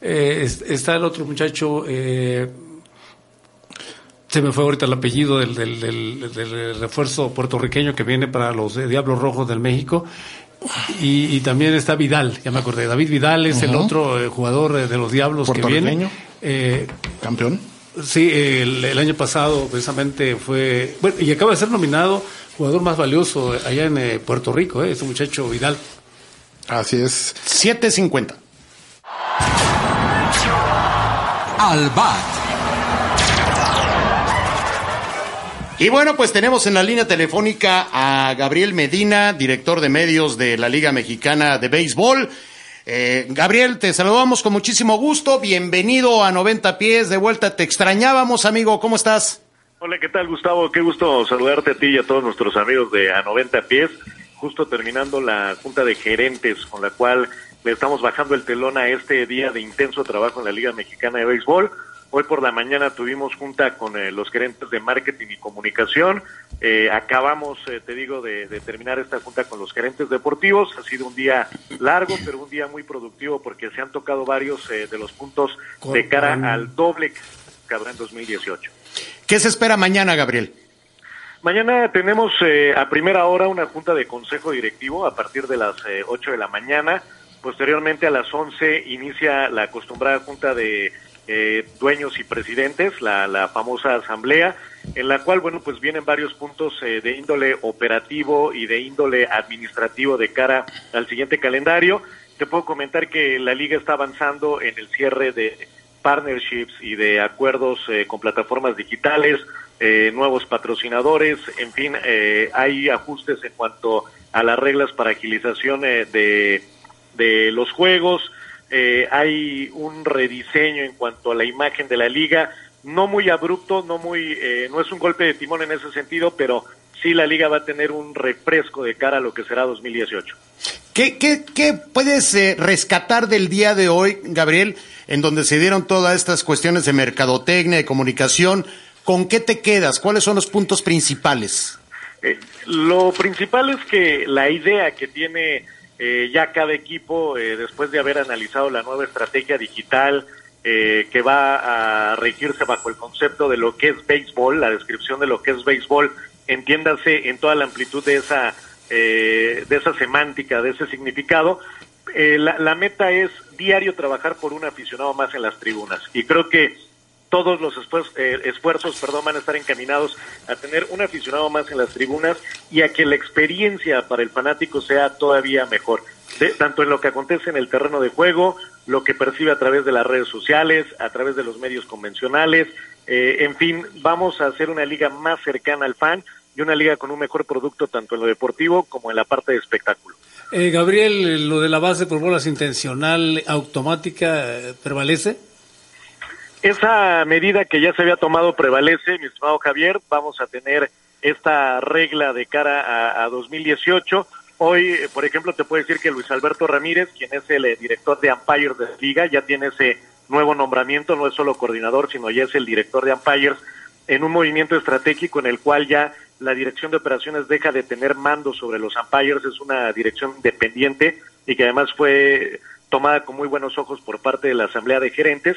Eh, 0.00 0.40
es- 0.44 0.62
está 0.62 0.96
el 0.96 1.04
otro 1.04 1.24
muchacho, 1.24 1.84
eh, 1.86 2.50
se 4.28 4.42
me 4.42 4.52
fue 4.52 4.64
ahorita 4.64 4.86
el 4.86 4.92
apellido 4.92 5.38
del, 5.38 5.54
del, 5.54 5.80
del- 5.80 6.32
del 6.34 6.78
refuerzo 6.80 7.32
puertorriqueño 7.32 7.94
que 7.94 8.02
viene 8.04 8.28
para 8.28 8.52
los 8.52 8.76
eh, 8.76 8.86
Diablos 8.86 9.18
Rojos 9.18 9.48
del 9.48 9.58
México. 9.60 10.04
Y, 11.00 11.26
y 11.36 11.40
también 11.40 11.72
está 11.74 11.94
Vidal, 11.94 12.36
ya 12.44 12.50
me 12.50 12.58
acordé. 12.58 12.86
David 12.88 13.08
Vidal 13.10 13.46
es 13.46 13.62
el 13.62 13.74
otro 13.76 14.22
eh, 14.22 14.28
jugador 14.28 14.76
eh, 14.76 14.86
de 14.88 14.96
los 14.96 15.12
Diablos 15.12 15.48
que 15.50 15.62
viene. 15.62 16.10
Eh, 16.42 16.86
Campeón. 17.22 17.60
Sí, 18.02 18.28
el, 18.32 18.84
el 18.84 18.98
año 18.98 19.14
pasado 19.14 19.66
precisamente 19.68 20.36
fue. 20.36 20.96
Bueno, 21.00 21.16
y 21.20 21.30
acaba 21.32 21.52
de 21.52 21.56
ser 21.56 21.70
nominado 21.70 22.24
jugador 22.56 22.82
más 22.82 22.96
valioso 22.96 23.52
allá 23.66 23.84
en 23.84 23.98
eh, 23.98 24.18
Puerto 24.18 24.52
Rico, 24.52 24.82
eh, 24.82 24.92
ese 24.92 25.04
muchacho 25.04 25.48
Vidal. 25.48 25.76
Así 26.68 26.96
es. 27.00 27.34
750. 27.44 28.34
Al 31.58 31.90
bat. 31.90 32.37
Y 35.80 35.90
bueno, 35.90 36.16
pues 36.16 36.32
tenemos 36.32 36.66
en 36.66 36.74
la 36.74 36.82
línea 36.82 37.06
telefónica 37.06 37.86
a 37.92 38.34
Gabriel 38.34 38.74
Medina, 38.74 39.32
director 39.32 39.80
de 39.80 39.88
medios 39.88 40.36
de 40.36 40.58
la 40.58 40.68
Liga 40.68 40.90
Mexicana 40.90 41.58
de 41.58 41.68
Béisbol. 41.68 42.28
Eh, 42.84 43.26
Gabriel, 43.28 43.78
te 43.78 43.92
saludamos 43.92 44.42
con 44.42 44.52
muchísimo 44.52 44.96
gusto. 44.96 45.38
Bienvenido 45.38 46.24
a 46.24 46.32
90 46.32 46.78
pies. 46.78 47.10
De 47.10 47.16
vuelta, 47.16 47.54
te 47.54 47.62
extrañábamos, 47.62 48.44
amigo. 48.44 48.80
¿Cómo 48.80 48.96
estás? 48.96 49.40
Hola, 49.78 49.98
¿qué 50.00 50.08
tal, 50.08 50.26
Gustavo? 50.26 50.68
Qué 50.72 50.80
gusto 50.80 51.24
saludarte 51.26 51.70
a 51.70 51.74
ti 51.74 51.90
y 51.90 51.98
a 51.98 52.02
todos 52.02 52.24
nuestros 52.24 52.56
amigos 52.56 52.90
de 52.90 53.12
A 53.12 53.22
90 53.22 53.62
pies. 53.68 53.88
Justo 54.34 54.66
terminando 54.66 55.20
la 55.20 55.54
junta 55.62 55.84
de 55.84 55.94
gerentes 55.94 56.66
con 56.66 56.82
la 56.82 56.90
cual 56.90 57.28
le 57.62 57.70
estamos 57.70 58.02
bajando 58.02 58.34
el 58.34 58.44
telón 58.44 58.78
a 58.78 58.88
este 58.88 59.26
día 59.26 59.52
de 59.52 59.60
intenso 59.60 60.02
trabajo 60.02 60.40
en 60.40 60.46
la 60.46 60.52
Liga 60.52 60.72
Mexicana 60.72 61.20
de 61.20 61.24
Béisbol. 61.24 61.70
Hoy 62.10 62.22
por 62.22 62.42
la 62.42 62.50
mañana 62.50 62.88
tuvimos 62.90 63.34
junta 63.34 63.76
con 63.76 63.98
eh, 63.98 64.10
los 64.10 64.30
gerentes 64.30 64.70
de 64.70 64.80
marketing 64.80 65.26
y 65.28 65.36
comunicación. 65.36 66.22
Eh, 66.58 66.88
acabamos, 66.90 67.58
eh, 67.68 67.82
te 67.84 67.94
digo, 67.94 68.22
de, 68.22 68.48
de, 68.48 68.60
terminar 68.60 68.98
esta 68.98 69.20
junta 69.20 69.44
con 69.44 69.58
los 69.58 69.74
gerentes 69.74 70.08
deportivos. 70.08 70.74
Ha 70.78 70.82
sido 70.84 71.06
un 71.06 71.14
día 71.14 71.48
largo, 71.78 72.16
pero 72.24 72.38
un 72.38 72.48
día 72.48 72.66
muy 72.66 72.82
productivo 72.82 73.42
porque 73.42 73.68
se 73.70 73.82
han 73.82 73.92
tocado 73.92 74.24
varios 74.24 74.68
de 74.68 74.98
los 74.98 75.12
puntos 75.12 75.58
de 75.92 76.08
cara 76.08 76.32
al 76.54 76.74
doble 76.74 77.12
que 77.68 77.74
habrá 77.74 77.90
en 77.90 77.98
2018. 77.98 78.70
¿Qué 79.26 79.38
se 79.38 79.48
espera 79.48 79.76
mañana, 79.76 80.14
Gabriel? 80.14 80.54
Mañana 81.42 81.92
tenemos 81.92 82.32
a 82.74 82.88
primera 82.88 83.26
hora 83.26 83.48
una 83.48 83.66
junta 83.66 83.92
de 83.92 84.06
consejo 84.06 84.50
directivo 84.50 85.06
a 85.06 85.14
partir 85.14 85.46
de 85.46 85.58
las 85.58 85.76
8 86.06 86.30
de 86.30 86.38
la 86.38 86.48
mañana. 86.48 87.02
Posteriormente 87.42 88.06
a 88.06 88.10
las 88.10 88.32
11 88.32 88.84
inicia 88.86 89.48
la 89.50 89.64
acostumbrada 89.64 90.20
junta 90.20 90.54
de 90.54 90.92
eh, 91.28 91.68
dueños 91.78 92.18
y 92.18 92.24
presidentes, 92.24 93.00
la, 93.00 93.26
la, 93.28 93.48
famosa 93.48 93.94
asamblea, 93.94 94.56
en 94.94 95.08
la 95.08 95.20
cual, 95.20 95.40
bueno, 95.40 95.60
pues 95.60 95.78
vienen 95.78 96.04
varios 96.04 96.34
puntos 96.34 96.74
eh, 96.82 97.00
de 97.02 97.12
índole 97.12 97.56
operativo 97.62 98.52
y 98.52 98.66
de 98.66 98.80
índole 98.80 99.26
administrativo 99.26 100.16
de 100.16 100.32
cara 100.32 100.66
al 100.92 101.06
siguiente 101.06 101.38
calendario. 101.38 102.02
Te 102.38 102.46
puedo 102.46 102.64
comentar 102.64 103.08
que 103.08 103.38
la 103.38 103.54
liga 103.54 103.76
está 103.76 103.92
avanzando 103.92 104.60
en 104.60 104.78
el 104.78 104.88
cierre 104.88 105.32
de 105.32 105.68
partnerships 106.02 106.74
y 106.80 106.96
de 106.96 107.20
acuerdos 107.20 107.80
eh, 107.88 108.06
con 108.06 108.20
plataformas 108.20 108.76
digitales, 108.76 109.40
eh, 109.80 110.10
nuevos 110.14 110.46
patrocinadores, 110.46 111.38
en 111.58 111.72
fin, 111.72 111.94
eh, 112.04 112.50
hay 112.54 112.88
ajustes 112.88 113.42
en 113.44 113.52
cuanto 113.56 114.04
a 114.32 114.42
las 114.42 114.58
reglas 114.58 114.92
para 114.92 115.10
agilización 115.10 115.82
de, 115.82 116.62
de 117.14 117.52
los 117.52 117.70
juegos, 117.72 118.32
eh, 118.70 119.08
hay 119.10 119.70
un 119.72 120.04
rediseño 120.04 120.82
en 120.82 120.92
cuanto 120.92 121.32
a 121.32 121.34
la 121.34 121.44
imagen 121.44 121.88
de 121.88 121.96
la 121.96 122.08
liga, 122.08 122.50
no 122.84 123.06
muy 123.06 123.30
abrupto, 123.30 123.84
no 123.86 123.98
muy, 123.98 124.36
eh, 124.40 124.68
no 124.70 124.80
es 124.80 124.90
un 124.92 124.98
golpe 124.98 125.24
de 125.24 125.34
timón 125.34 125.62
en 125.62 125.72
ese 125.72 125.90
sentido, 125.92 126.34
pero 126.36 126.64
sí 127.02 127.14
la 127.14 127.26
liga 127.26 127.48
va 127.48 127.58
a 127.58 127.64
tener 127.64 127.92
un 127.92 128.14
refresco 128.14 128.84
de 128.84 128.94
cara 128.94 129.18
a 129.18 129.20
lo 129.20 129.32
que 129.32 129.44
será 129.44 129.62
2018. 129.62 130.36
¿Qué, 130.92 131.16
qué, 131.16 131.44
qué 131.54 131.74
puedes 131.74 132.34
eh, 132.34 132.56
rescatar 132.58 133.28
del 133.28 133.48
día 133.48 133.74
de 133.74 133.88
hoy, 133.88 134.18
Gabriel, 134.24 134.76
en 135.06 135.20
donde 135.20 135.44
se 135.44 135.58
dieron 135.58 135.86
todas 135.86 136.16
estas 136.16 136.44
cuestiones 136.44 136.84
de 136.84 136.92
mercadotecnia, 136.92 137.78
de 137.78 137.84
comunicación? 137.84 138.66
¿Con 139.04 139.28
qué 139.28 139.40
te 139.40 139.60
quedas? 139.60 140.00
¿Cuáles 140.00 140.24
son 140.24 140.34
los 140.34 140.46
puntos 140.46 140.82
principales? 140.82 141.78
Eh, 142.22 142.38
lo 142.66 143.12
principal 143.12 143.70
es 143.70 143.84
que 143.86 144.24
la 144.26 144.50
idea 144.50 144.90
que 144.90 145.06
tiene 145.06 145.64
eh, 145.98 146.30
ya 146.32 146.52
cada 146.52 146.72
equipo, 146.72 147.36
eh, 147.36 147.56
después 147.56 147.90
de 147.90 147.98
haber 147.98 148.18
analizado 148.18 148.70
la 148.70 148.82
nueva 148.82 149.04
estrategia 149.04 149.58
digital 149.58 150.26
eh, 150.62 151.08
que 151.10 151.22
va 151.22 152.12
a 152.12 152.16
regirse 152.16 152.64
bajo 152.64 152.88
el 152.88 152.96
concepto 152.96 153.48
de 153.48 153.56
lo 153.56 153.76
que 153.76 153.88
es 153.88 154.06
béisbol, 154.06 154.60
la 154.60 154.70
descripción 154.70 155.18
de 155.18 155.26
lo 155.26 155.42
que 155.42 155.50
es 155.50 155.64
béisbol, 155.64 156.14
entiéndase 156.46 157.28
en 157.28 157.38
toda 157.38 157.56
la 157.56 157.64
amplitud 157.64 158.04
de 158.04 158.16
esa, 158.16 158.54
de 158.88 159.66
esa 159.68 159.92
semántica, 159.94 160.62
de 160.62 160.70
ese 160.70 160.86
significado, 160.86 161.60
la, 162.14 162.58
la 162.58 162.74
meta 162.74 163.10
es 163.10 163.30
diario 163.58 163.94
trabajar 163.94 164.36
por 164.36 164.54
un 164.54 164.64
aficionado 164.64 165.12
más 165.12 165.34
en 165.34 165.42
las 165.42 165.58
tribunas. 165.60 166.00
Y 166.14 166.24
creo 166.24 166.48
que 166.48 166.74
todos 167.28 167.60
los 167.60 167.76
esfuerzos, 167.76 168.12
eh, 168.16 168.40
esfuerzos 168.44 168.96
perdón, 169.00 169.24
van 169.24 169.36
a 169.36 169.38
estar 169.40 169.56
encaminados 169.56 170.16
a 170.46 170.56
tener 170.56 170.86
un 170.90 171.02
aficionado 171.02 171.50
más 171.50 171.70
en 171.70 171.78
las 171.78 171.90
tribunas 171.90 172.38
y 172.70 172.82
a 172.82 172.92
que 172.92 173.04
la 173.04 173.14
experiencia 173.14 174.08
para 174.08 174.22
el 174.22 174.30
fanático 174.30 174.80
sea 174.80 175.16
todavía 175.18 175.66
mejor, 175.66 176.02
de, 176.38 176.48
tanto 176.50 176.82
en 176.82 176.90
lo 176.90 177.00
que 177.00 177.08
acontece 177.08 177.50
en 177.50 177.56
el 177.56 177.68
terreno 177.68 178.00
de 178.00 178.08
juego, 178.08 178.56
lo 178.86 179.04
que 179.04 179.14
percibe 179.14 179.50
a 179.50 179.58
través 179.58 179.84
de 179.84 179.92
las 179.92 180.06
redes 180.06 180.28
sociales, 180.28 180.86
a 180.98 181.10
través 181.10 181.36
de 181.36 181.44
los 181.44 181.58
medios 181.58 181.84
convencionales, 181.84 182.68
eh, 183.06 183.44
en 183.44 183.56
fin, 183.56 183.86
vamos 184.02 184.40
a 184.40 184.46
hacer 184.46 184.68
una 184.68 184.84
liga 184.84 185.08
más 185.08 185.40
cercana 185.42 185.86
al 185.86 185.94
fan 185.94 186.22
y 186.54 186.60
una 186.60 186.74
liga 186.74 186.96
con 186.96 187.10
un 187.10 187.18
mejor 187.18 187.46
producto 187.46 187.86
tanto 187.86 188.14
en 188.14 188.20
lo 188.20 188.26
deportivo 188.26 188.82
como 188.82 189.10
en 189.10 189.16
la 189.16 189.24
parte 189.24 189.52
de 189.52 189.58
espectáculo. 189.58 190.16
Eh, 190.52 190.70
Gabriel, 190.70 191.48
lo 191.48 191.60
de 191.60 191.68
la 191.68 191.78
base 191.78 192.06
por 192.06 192.20
bolas 192.20 192.46
intencional 192.46 193.42
automática 193.46 194.58
eh, 194.58 194.74
prevalece. 194.82 195.38
Esa 196.62 197.24
medida 197.24 197.64
que 197.64 197.80
ya 197.80 197.92
se 197.92 198.02
había 198.02 198.16
tomado 198.16 198.56
prevalece, 198.56 199.18
mi 199.18 199.26
estimado 199.26 199.58
Javier. 199.58 200.00
Vamos 200.08 200.40
a 200.40 200.48
tener 200.48 200.90
esta 201.22 201.80
regla 201.80 202.32
de 202.32 202.46
cara 202.46 202.80
a, 202.80 203.24
a 203.24 203.28
2018. 203.28 204.26
Hoy, 204.58 204.90
eh, 204.90 205.08
por 205.14 205.24
ejemplo, 205.24 205.52
te 205.52 205.62
puedo 205.62 205.82
decir 205.82 206.00
que 206.00 206.10
Luis 206.10 206.28
Alberto 206.32 206.66
Ramírez, 206.66 207.10
quien 207.16 207.32
es 207.32 207.48
el 207.48 207.64
eh, 207.64 207.76
director 207.76 208.18
de 208.18 208.28
Empires 208.28 208.76
de 208.76 208.88
Liga, 209.00 209.26
ya 209.26 209.42
tiene 209.42 209.68
ese 209.68 209.98
nuevo 210.28 210.52
nombramiento, 210.54 211.14
no 211.14 211.28
es 211.28 211.34
solo 211.34 211.54
coordinador, 211.54 212.10
sino 212.10 212.28
ya 212.28 212.44
es 212.44 212.54
el 212.56 212.66
director 212.66 213.04
de 213.04 213.12
Empires, 213.12 213.58
en 214.08 214.24
un 214.24 214.32
movimiento 214.32 214.76
estratégico 214.76 215.38
en 215.38 215.46
el 215.46 215.60
cual 215.60 215.86
ya 215.86 216.12
la 216.40 216.54
dirección 216.54 216.90
de 216.90 216.96
operaciones 216.96 217.46
deja 217.46 217.70
de 217.70 217.84
tener 217.84 218.16
mando 218.16 218.52
sobre 218.52 218.80
los 218.80 218.94
Empires, 218.96 219.44
es 219.44 219.60
una 219.60 219.92
dirección 219.92 220.34
independiente 220.36 221.22
y 221.46 221.54
que 221.54 221.64
además 221.64 221.92
fue 221.96 222.60
tomada 222.88 223.24
con 223.24 223.36
muy 223.36 223.46
buenos 223.46 223.78
ojos 223.78 224.00
por 224.00 224.18
parte 224.18 224.48
de 224.48 224.54
la 224.54 224.64
Asamblea 224.64 224.98
de 224.98 225.10
Gerentes 225.10 225.56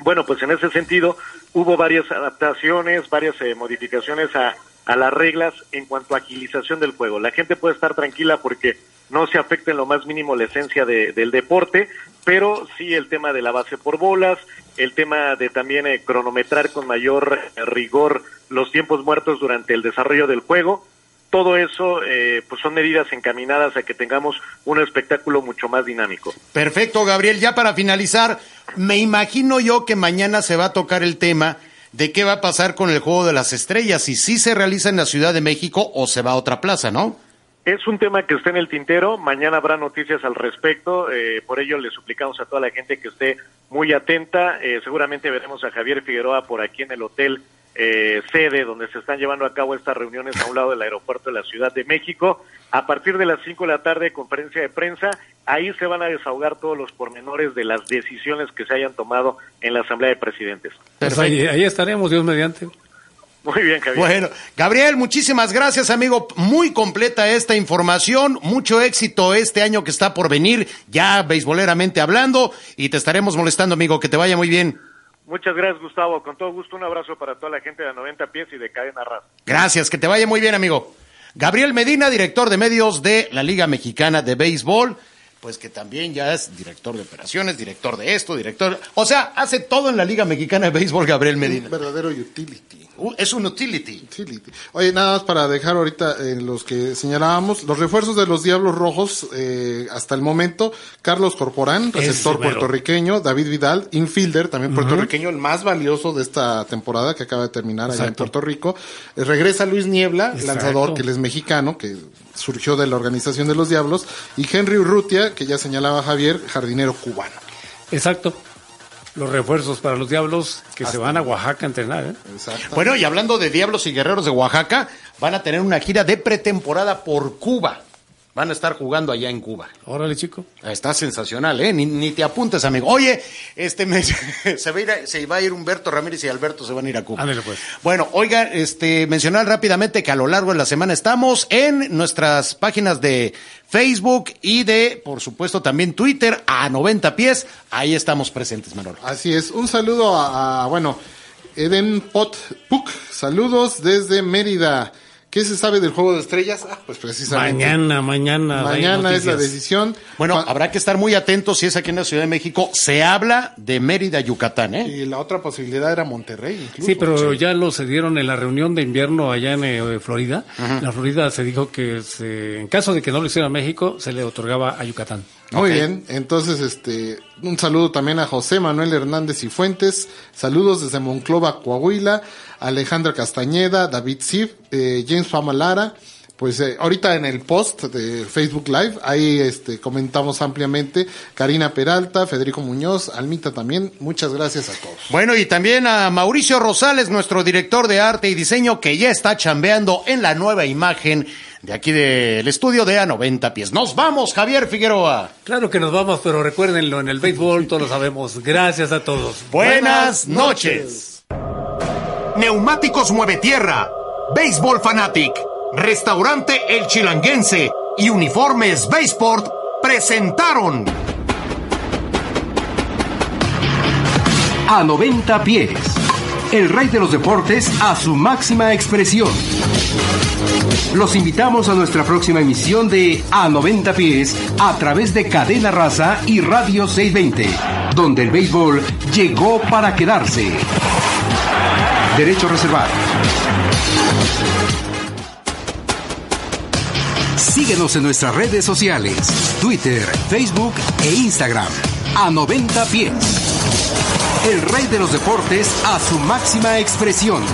bueno, 0.00 0.24
pues 0.24 0.42
en 0.42 0.50
ese 0.50 0.70
sentido 0.70 1.16
hubo 1.52 1.76
varias 1.76 2.10
adaptaciones, 2.10 3.08
varias 3.08 3.40
eh, 3.40 3.54
modificaciones 3.54 4.34
a, 4.34 4.54
a, 4.86 4.96
las 4.96 5.12
reglas 5.12 5.54
en 5.72 5.86
cuanto 5.86 6.14
a 6.14 6.18
agilización 6.18 6.80
del 6.80 6.92
juego. 6.92 7.20
La 7.20 7.30
gente 7.30 7.56
puede 7.56 7.74
estar 7.74 7.94
tranquila 7.94 8.38
porque 8.38 8.78
no 9.10 9.26
se 9.26 9.38
afecta 9.38 9.72
en 9.72 9.76
lo 9.76 9.86
más 9.86 10.06
mínimo 10.06 10.36
la 10.36 10.44
esencia 10.44 10.84
de, 10.84 11.12
del 11.12 11.30
deporte, 11.30 11.88
pero 12.24 12.66
sí 12.78 12.94
el 12.94 13.08
tema 13.08 13.32
de 13.32 13.42
la 13.42 13.52
base 13.52 13.76
por 13.76 13.98
bolas, 13.98 14.38
el 14.76 14.92
tema 14.94 15.36
de 15.36 15.50
también 15.50 15.86
eh, 15.86 16.02
cronometrar 16.04 16.70
con 16.70 16.86
mayor 16.86 17.38
eh, 17.56 17.64
rigor 17.66 18.22
los 18.48 18.72
tiempos 18.72 19.04
muertos 19.04 19.40
durante 19.40 19.74
el 19.74 19.82
desarrollo 19.82 20.26
del 20.26 20.40
juego 20.40 20.86
todo 21.30 21.56
eso 21.56 22.02
eh, 22.02 22.42
pues 22.48 22.60
son 22.60 22.74
medidas 22.74 23.12
encaminadas 23.12 23.76
a 23.76 23.82
que 23.82 23.94
tengamos 23.94 24.40
un 24.64 24.80
espectáculo 24.80 25.42
mucho 25.42 25.68
más 25.68 25.86
dinámico. 25.86 26.34
Perfecto, 26.52 27.04
Gabriel. 27.04 27.38
Ya 27.38 27.54
para 27.54 27.72
finalizar, 27.74 28.38
me 28.76 28.98
imagino 28.98 29.60
yo 29.60 29.86
que 29.86 29.96
mañana 29.96 30.42
se 30.42 30.56
va 30.56 30.66
a 30.66 30.72
tocar 30.72 31.02
el 31.02 31.16
tema 31.16 31.56
de 31.92 32.12
qué 32.12 32.24
va 32.24 32.32
a 32.34 32.40
pasar 32.40 32.74
con 32.74 32.90
el 32.90 33.00
Juego 33.00 33.24
de 33.24 33.32
las 33.32 33.52
Estrellas, 33.52 34.02
si 34.02 34.14
sí 34.14 34.38
se 34.38 34.54
realiza 34.54 34.88
en 34.88 34.96
la 34.96 35.06
Ciudad 35.06 35.34
de 35.34 35.40
México 35.40 35.90
o 35.94 36.06
se 36.06 36.22
va 36.22 36.32
a 36.32 36.36
otra 36.36 36.60
plaza, 36.60 36.90
¿no? 36.90 37.16
Es 37.64 37.86
un 37.86 37.98
tema 37.98 38.26
que 38.26 38.34
está 38.34 38.50
en 38.50 38.56
el 38.56 38.68
tintero, 38.68 39.18
mañana 39.18 39.58
habrá 39.58 39.76
noticias 39.76 40.24
al 40.24 40.34
respecto, 40.34 41.10
eh, 41.10 41.42
por 41.46 41.60
ello 41.60 41.78
le 41.78 41.90
suplicamos 41.90 42.40
a 42.40 42.46
toda 42.46 42.60
la 42.60 42.70
gente 42.70 42.98
que 42.98 43.08
esté 43.08 43.36
muy 43.68 43.92
atenta, 43.92 44.60
eh, 44.62 44.80
seguramente 44.82 45.30
veremos 45.30 45.62
a 45.62 45.70
Javier 45.70 46.02
Figueroa 46.02 46.46
por 46.46 46.62
aquí 46.62 46.82
en 46.82 46.92
el 46.92 47.02
hotel 47.02 47.42
eh, 47.82 48.20
sede 48.30 48.64
donde 48.64 48.88
se 48.88 48.98
están 48.98 49.18
llevando 49.18 49.46
a 49.46 49.54
cabo 49.54 49.74
estas 49.74 49.96
reuniones 49.96 50.38
a 50.38 50.44
un 50.50 50.54
lado 50.54 50.68
del 50.68 50.82
aeropuerto 50.82 51.30
de 51.30 51.40
la 51.40 51.42
Ciudad 51.44 51.72
de 51.72 51.84
México. 51.84 52.44
A 52.70 52.86
partir 52.86 53.16
de 53.16 53.24
las 53.24 53.40
5 53.42 53.64
de 53.64 53.72
la 53.72 53.82
tarde, 53.82 54.12
conferencia 54.12 54.60
de 54.60 54.68
prensa, 54.68 55.08
ahí 55.46 55.72
se 55.78 55.86
van 55.86 56.02
a 56.02 56.06
desahogar 56.08 56.56
todos 56.56 56.76
los 56.76 56.92
pormenores 56.92 57.54
de 57.54 57.64
las 57.64 57.86
decisiones 57.86 58.52
que 58.52 58.66
se 58.66 58.74
hayan 58.74 58.92
tomado 58.92 59.38
en 59.62 59.72
la 59.72 59.80
Asamblea 59.80 60.10
de 60.10 60.16
Presidentes. 60.16 60.74
Pues 60.98 61.18
ahí, 61.18 61.46
ahí 61.46 61.64
estaremos, 61.64 62.10
Dios 62.10 62.22
mediante. 62.22 62.68
Muy 63.44 63.62
bien, 63.62 63.80
Javier. 63.80 63.98
Bueno, 63.98 64.28
Gabriel, 64.58 64.96
muchísimas 64.96 65.50
gracias, 65.54 65.88
amigo. 65.88 66.28
Muy 66.36 66.74
completa 66.74 67.30
esta 67.30 67.56
información. 67.56 68.38
Mucho 68.42 68.82
éxito 68.82 69.32
este 69.32 69.62
año 69.62 69.84
que 69.84 69.90
está 69.90 70.12
por 70.12 70.28
venir, 70.28 70.68
ya 70.90 71.22
beisboleramente 71.22 72.02
hablando. 72.02 72.52
Y 72.76 72.90
te 72.90 72.98
estaremos 72.98 73.38
molestando, 73.38 73.72
amigo. 73.72 74.00
Que 74.00 74.10
te 74.10 74.18
vaya 74.18 74.36
muy 74.36 74.50
bien. 74.50 74.78
Muchas 75.30 75.54
gracias, 75.54 75.80
Gustavo. 75.80 76.24
Con 76.24 76.36
todo 76.36 76.50
gusto, 76.50 76.74
un 76.74 76.82
abrazo 76.82 77.14
para 77.16 77.36
toda 77.36 77.52
la 77.52 77.60
gente 77.60 77.84
de 77.84 77.94
90 77.94 78.26
pies 78.32 78.48
y 78.50 78.58
de 78.58 78.72
Cadena 78.72 79.04
Raz. 79.04 79.22
Gracias, 79.46 79.88
que 79.88 79.96
te 79.96 80.08
vaya 80.08 80.26
muy 80.26 80.40
bien, 80.40 80.56
amigo. 80.56 80.92
Gabriel 81.36 81.72
Medina, 81.72 82.10
director 82.10 82.50
de 82.50 82.56
medios 82.56 83.00
de 83.00 83.28
la 83.30 83.44
Liga 83.44 83.68
Mexicana 83.68 84.22
de 84.22 84.34
Béisbol, 84.34 84.96
pues 85.38 85.56
que 85.56 85.68
también 85.68 86.12
ya 86.14 86.34
es 86.34 86.56
director 86.56 86.96
de 86.96 87.02
operaciones, 87.02 87.56
director 87.56 87.96
de 87.96 88.16
esto, 88.16 88.34
director. 88.34 88.76
O 88.94 89.06
sea, 89.06 89.32
hace 89.36 89.60
todo 89.60 89.88
en 89.88 89.96
la 89.96 90.04
Liga 90.04 90.24
Mexicana 90.24 90.66
de 90.66 90.72
Béisbol, 90.72 91.06
Gabriel 91.06 91.36
Medina. 91.36 91.66
Un 91.66 91.70
verdadero 91.70 92.08
utility. 92.08 92.79
Uh, 93.00 93.14
es 93.16 93.32
un 93.32 93.46
utility. 93.46 94.02
Utility. 94.04 94.52
Oye, 94.72 94.92
nada 94.92 95.14
más 95.14 95.22
para 95.22 95.48
dejar 95.48 95.76
ahorita 95.76 96.16
en 96.20 96.44
los 96.44 96.64
que 96.64 96.94
señalábamos, 96.94 97.64
los 97.64 97.78
refuerzos 97.78 98.14
de 98.14 98.26
los 98.26 98.42
Diablos 98.42 98.74
Rojos 98.74 99.26
eh, 99.34 99.88
hasta 99.90 100.14
el 100.14 100.20
momento, 100.20 100.72
Carlos 101.00 101.34
Corporán, 101.34 101.92
receptor 101.92 102.38
puertorriqueño, 102.38 103.20
David 103.20 103.48
Vidal, 103.48 103.88
infielder, 103.92 104.48
también 104.48 104.74
puertorriqueño, 104.74 105.30
el 105.30 105.38
más 105.38 105.64
valioso 105.64 106.12
de 106.12 106.22
esta 106.22 106.66
temporada 106.66 107.14
que 107.14 107.22
acaba 107.22 107.44
de 107.44 107.48
terminar 107.48 107.90
allá 107.90 108.04
en. 108.06 108.14
Puerto 108.14 108.42
Rico. 108.42 108.76
Eh, 109.16 109.24
regresa 109.24 109.64
Luis 109.64 109.86
Niebla, 109.86 110.32
Exacto. 110.34 110.46
lanzador, 110.46 110.94
que 110.94 111.00
él 111.00 111.08
es 111.08 111.16
mexicano, 111.16 111.78
que 111.78 111.96
surgió 112.34 112.76
de 112.76 112.86
la 112.86 112.96
organización 112.96 113.48
de 113.48 113.54
los 113.54 113.70
Diablos, 113.70 114.06
y 114.36 114.46
Henry 114.50 114.76
Urrutia, 114.76 115.34
que 115.34 115.46
ya 115.46 115.56
señalaba 115.56 116.02
Javier, 116.02 116.38
jardinero 116.46 116.92
cubano. 116.92 117.32
Exacto. 117.90 118.34
Los 119.16 119.30
refuerzos 119.30 119.80
para 119.80 119.96
los 119.96 120.08
diablos 120.08 120.62
que 120.74 120.86
se 120.86 120.96
van 120.96 121.16
a 121.16 121.22
Oaxaca 121.22 121.66
a 121.66 121.68
entrenar. 121.68 122.04
¿eh? 122.04 122.14
Bueno, 122.74 122.94
y 122.94 123.04
hablando 123.04 123.38
de 123.38 123.50
Diablos 123.50 123.86
y 123.86 123.92
Guerreros 123.92 124.24
de 124.24 124.30
Oaxaca, 124.30 124.88
van 125.18 125.34
a 125.34 125.42
tener 125.42 125.60
una 125.60 125.80
gira 125.80 126.04
de 126.04 126.16
pretemporada 126.16 127.02
por 127.02 127.38
Cuba. 127.38 127.82
Van 128.40 128.48
a 128.48 128.52
estar 128.54 128.72
jugando 128.78 129.12
allá 129.12 129.28
en 129.28 129.38
Cuba. 129.42 129.68
Órale, 129.84 130.16
chico. 130.16 130.46
Está 130.62 130.94
sensacional, 130.94 131.60
¿eh? 131.60 131.74
Ni, 131.74 131.84
ni 131.84 132.12
te 132.12 132.24
apuntes, 132.24 132.64
amigo. 132.64 132.86
Oye, 132.88 133.22
este 133.54 133.84
me- 133.84 134.02
se, 134.56 134.70
va 134.70 134.78
a 134.78 134.80
ir 134.80 134.90
a- 134.90 135.06
se 135.06 135.26
va 135.26 135.36
a 135.36 135.40
ir 135.42 135.52
Humberto 135.52 135.90
Ramírez 135.90 136.24
y 136.24 136.28
Alberto 136.28 136.64
se 136.64 136.72
van 136.72 136.86
a 136.86 136.88
ir 136.88 136.96
a 136.96 137.04
Cuba. 137.04 137.20
Ándale, 137.20 137.42
pues. 137.42 137.58
Bueno, 137.82 138.08
oiga, 138.12 138.44
este, 138.44 139.06
mencionar 139.08 139.46
rápidamente 139.46 140.02
que 140.02 140.10
a 140.10 140.16
lo 140.16 140.26
largo 140.26 140.52
de 140.52 140.56
la 140.56 140.64
semana 140.64 140.94
estamos 140.94 141.48
en 141.50 141.94
nuestras 141.94 142.54
páginas 142.54 143.02
de 143.02 143.34
Facebook 143.68 144.32
y 144.40 144.64
de, 144.64 145.02
por 145.04 145.20
supuesto, 145.20 145.60
también 145.60 145.92
Twitter 145.92 146.42
a 146.46 146.66
90 146.70 147.14
pies. 147.16 147.46
Ahí 147.70 147.94
estamos 147.94 148.30
presentes, 148.30 148.74
Manolo. 148.74 148.96
Así 149.04 149.34
es. 149.34 149.50
Un 149.50 149.68
saludo 149.68 150.16
a, 150.18 150.64
a, 150.64 150.66
bueno, 150.66 150.98
Eden 151.56 152.00
Pot 152.00 152.38
Puc. 152.70 152.88
Saludos 153.12 153.82
desde 153.82 154.22
Mérida. 154.22 154.94
¿Qué 155.30 155.44
se 155.44 155.56
sabe 155.56 155.78
del 155.78 155.90
juego 155.92 156.12
de 156.14 156.20
estrellas? 156.20 156.66
Ah, 156.68 156.78
pues 156.84 156.98
precisamente. 156.98 157.52
Mañana, 157.64 158.02
mañana. 158.02 158.62
Mañana 158.64 159.14
es 159.14 159.24
la 159.26 159.36
decisión. 159.36 159.94
Bueno, 160.18 160.36
habrá 160.44 160.72
que 160.72 160.78
estar 160.78 160.98
muy 160.98 161.14
atentos 161.14 161.58
si 161.58 161.66
es 161.66 161.76
aquí 161.76 161.90
en 161.90 161.96
la 161.96 162.04
Ciudad 162.04 162.24
de 162.24 162.26
México. 162.26 162.68
Se 162.72 163.04
habla 163.04 163.54
de 163.56 163.78
Mérida, 163.78 164.18
Yucatán, 164.18 164.74
¿eh? 164.74 164.88
Y 164.88 165.06
la 165.06 165.18
otra 165.18 165.40
posibilidad 165.40 165.92
era 165.92 166.02
Monterrey. 166.02 166.56
Incluso. 166.60 166.84
Sí, 166.86 166.96
pero 166.96 167.32
ya 167.32 167.52
lo 167.54 167.70
se 167.70 167.86
dieron 167.86 168.18
en 168.18 168.26
la 168.26 168.34
reunión 168.34 168.74
de 168.74 168.82
invierno 168.82 169.30
allá 169.30 169.52
en 169.52 169.62
eh, 169.62 170.00
Florida. 170.00 170.44
En 170.58 170.82
la 170.82 170.90
Florida 170.90 171.30
se 171.30 171.44
dijo 171.44 171.70
que 171.70 172.02
se- 172.02 172.58
en 172.58 172.66
caso 172.66 172.92
de 172.92 173.00
que 173.00 173.12
no 173.12 173.20
lo 173.20 173.26
hiciera 173.26 173.48
México, 173.48 173.96
se 174.00 174.12
le 174.12 174.24
otorgaba 174.24 174.76
a 174.80 174.84
Yucatán. 174.84 175.22
Muy 175.52 175.72
bien, 175.72 176.04
entonces 176.08 176.60
este 176.60 177.18
un 177.42 177.58
saludo 177.58 177.90
también 177.90 178.18
a 178.18 178.26
José 178.26 178.60
Manuel 178.60 178.92
Hernández 178.92 179.42
y 179.42 179.48
Fuentes, 179.48 180.08
saludos 180.32 180.82
desde 180.82 181.00
Monclova, 181.00 181.60
Coahuila, 181.62 182.22
Alejandra 182.60 183.14
Castañeda, 183.14 183.88
David 183.88 184.18
Sif, 184.20 184.52
eh, 184.70 185.04
James 185.08 185.26
Famalara, 185.26 185.94
pues 186.36 186.60
eh, 186.60 186.76
ahorita 186.78 187.16
en 187.16 187.24
el 187.24 187.40
post 187.40 187.84
de 187.84 188.24
Facebook 188.24 188.68
Live, 188.68 188.94
ahí 189.02 189.40
este 189.40 189.80
comentamos 189.80 190.40
ampliamente, 190.40 191.06
Karina 191.34 191.74
Peralta, 191.74 192.26
Federico 192.26 192.60
Muñoz, 192.60 193.08
Almita 193.08 193.52
también, 193.52 193.92
muchas 194.00 194.32
gracias 194.32 194.68
a 194.68 194.72
todos. 194.74 194.96
Bueno, 195.10 195.34
y 195.34 195.46
también 195.46 195.86
a 195.86 196.10
Mauricio 196.10 196.60
Rosales, 196.60 197.10
nuestro 197.10 197.42
director 197.42 197.88
de 197.88 198.00
arte 198.00 198.30
y 198.30 198.34
diseño, 198.34 198.80
que 198.80 198.96
ya 198.96 199.10
está 199.10 199.36
chambeando 199.36 200.02
en 200.06 200.22
la 200.22 200.34
nueva 200.34 200.64
imagen 200.64 201.26
de 201.62 201.72
aquí 201.72 201.92
del 201.92 202.48
estudio 202.48 202.84
de 202.84 202.98
A 202.98 203.06
90 203.06 203.52
pies. 203.54 203.72
Nos 203.72 203.94
vamos, 203.94 204.32
Javier 204.32 204.66
Figueroa. 204.66 205.30
Claro 205.44 205.70
que 205.70 205.80
nos 205.80 205.92
vamos, 205.92 206.20
pero 206.22 206.42
recuérdenlo, 206.42 207.00
en 207.00 207.08
el 207.08 207.20
béisbol 207.20 207.66
todos 207.66 207.82
lo 207.82 207.88
sabemos. 207.88 208.42
Gracias 208.42 208.92
a 208.92 209.00
todos. 209.00 209.44
Buenas 209.50 210.26
noches. 210.26 211.24
Neumáticos 212.36 213.10
Mueve 213.10 213.36
Tierra, 213.36 213.90
Béisbol 214.34 214.80
Fanatic, 214.80 215.32
Restaurante 215.74 216.60
El 216.68 216.86
Chilanguense 216.86 217.70
y 217.98 218.08
Uniformes 218.08 218.88
Baseport 218.88 219.52
presentaron 219.82 220.84
A 224.68 224.84
90 224.84 225.44
pies. 225.44 225.99
El 226.52 226.68
rey 226.68 226.88
de 226.88 226.98
los 226.98 227.12
deportes 227.12 227.70
a 227.80 227.94
su 227.94 228.16
máxima 228.16 228.74
expresión. 228.74 229.28
Los 230.94 231.14
invitamos 231.14 231.68
a 231.68 231.74
nuestra 231.74 232.02
próxima 232.02 232.40
emisión 232.40 232.88
de 232.88 233.22
A 233.30 233.48
90 233.48 233.94
pies 233.94 234.36
a 234.58 234.76
través 234.76 235.14
de 235.14 235.28
Cadena 235.28 235.70
Raza 235.70 236.20
y 236.26 236.40
Radio 236.40 236.88
620, 236.88 237.48
donde 237.94 238.22
el 238.22 238.30
béisbol 238.30 238.82
llegó 239.14 239.60
para 239.60 239.94
quedarse. 239.94 240.50
Derecho 242.16 242.48
reservado. 242.48 242.90
Síguenos 247.36 247.94
en 247.94 248.02
nuestras 248.02 248.34
redes 248.34 248.64
sociales, 248.64 249.56
Twitter, 249.60 250.02
Facebook 250.28 250.74
e 251.04 251.14
Instagram. 251.14 251.68
A 252.16 252.28
90 252.28 252.84
pies. 252.86 254.19
El 254.48 254.62
rey 254.62 254.86
de 254.86 254.98
los 254.98 255.12
deportes 255.12 255.84
a 255.84 256.00
su 256.00 256.18
máxima 256.18 256.78
expresión. 256.78 257.44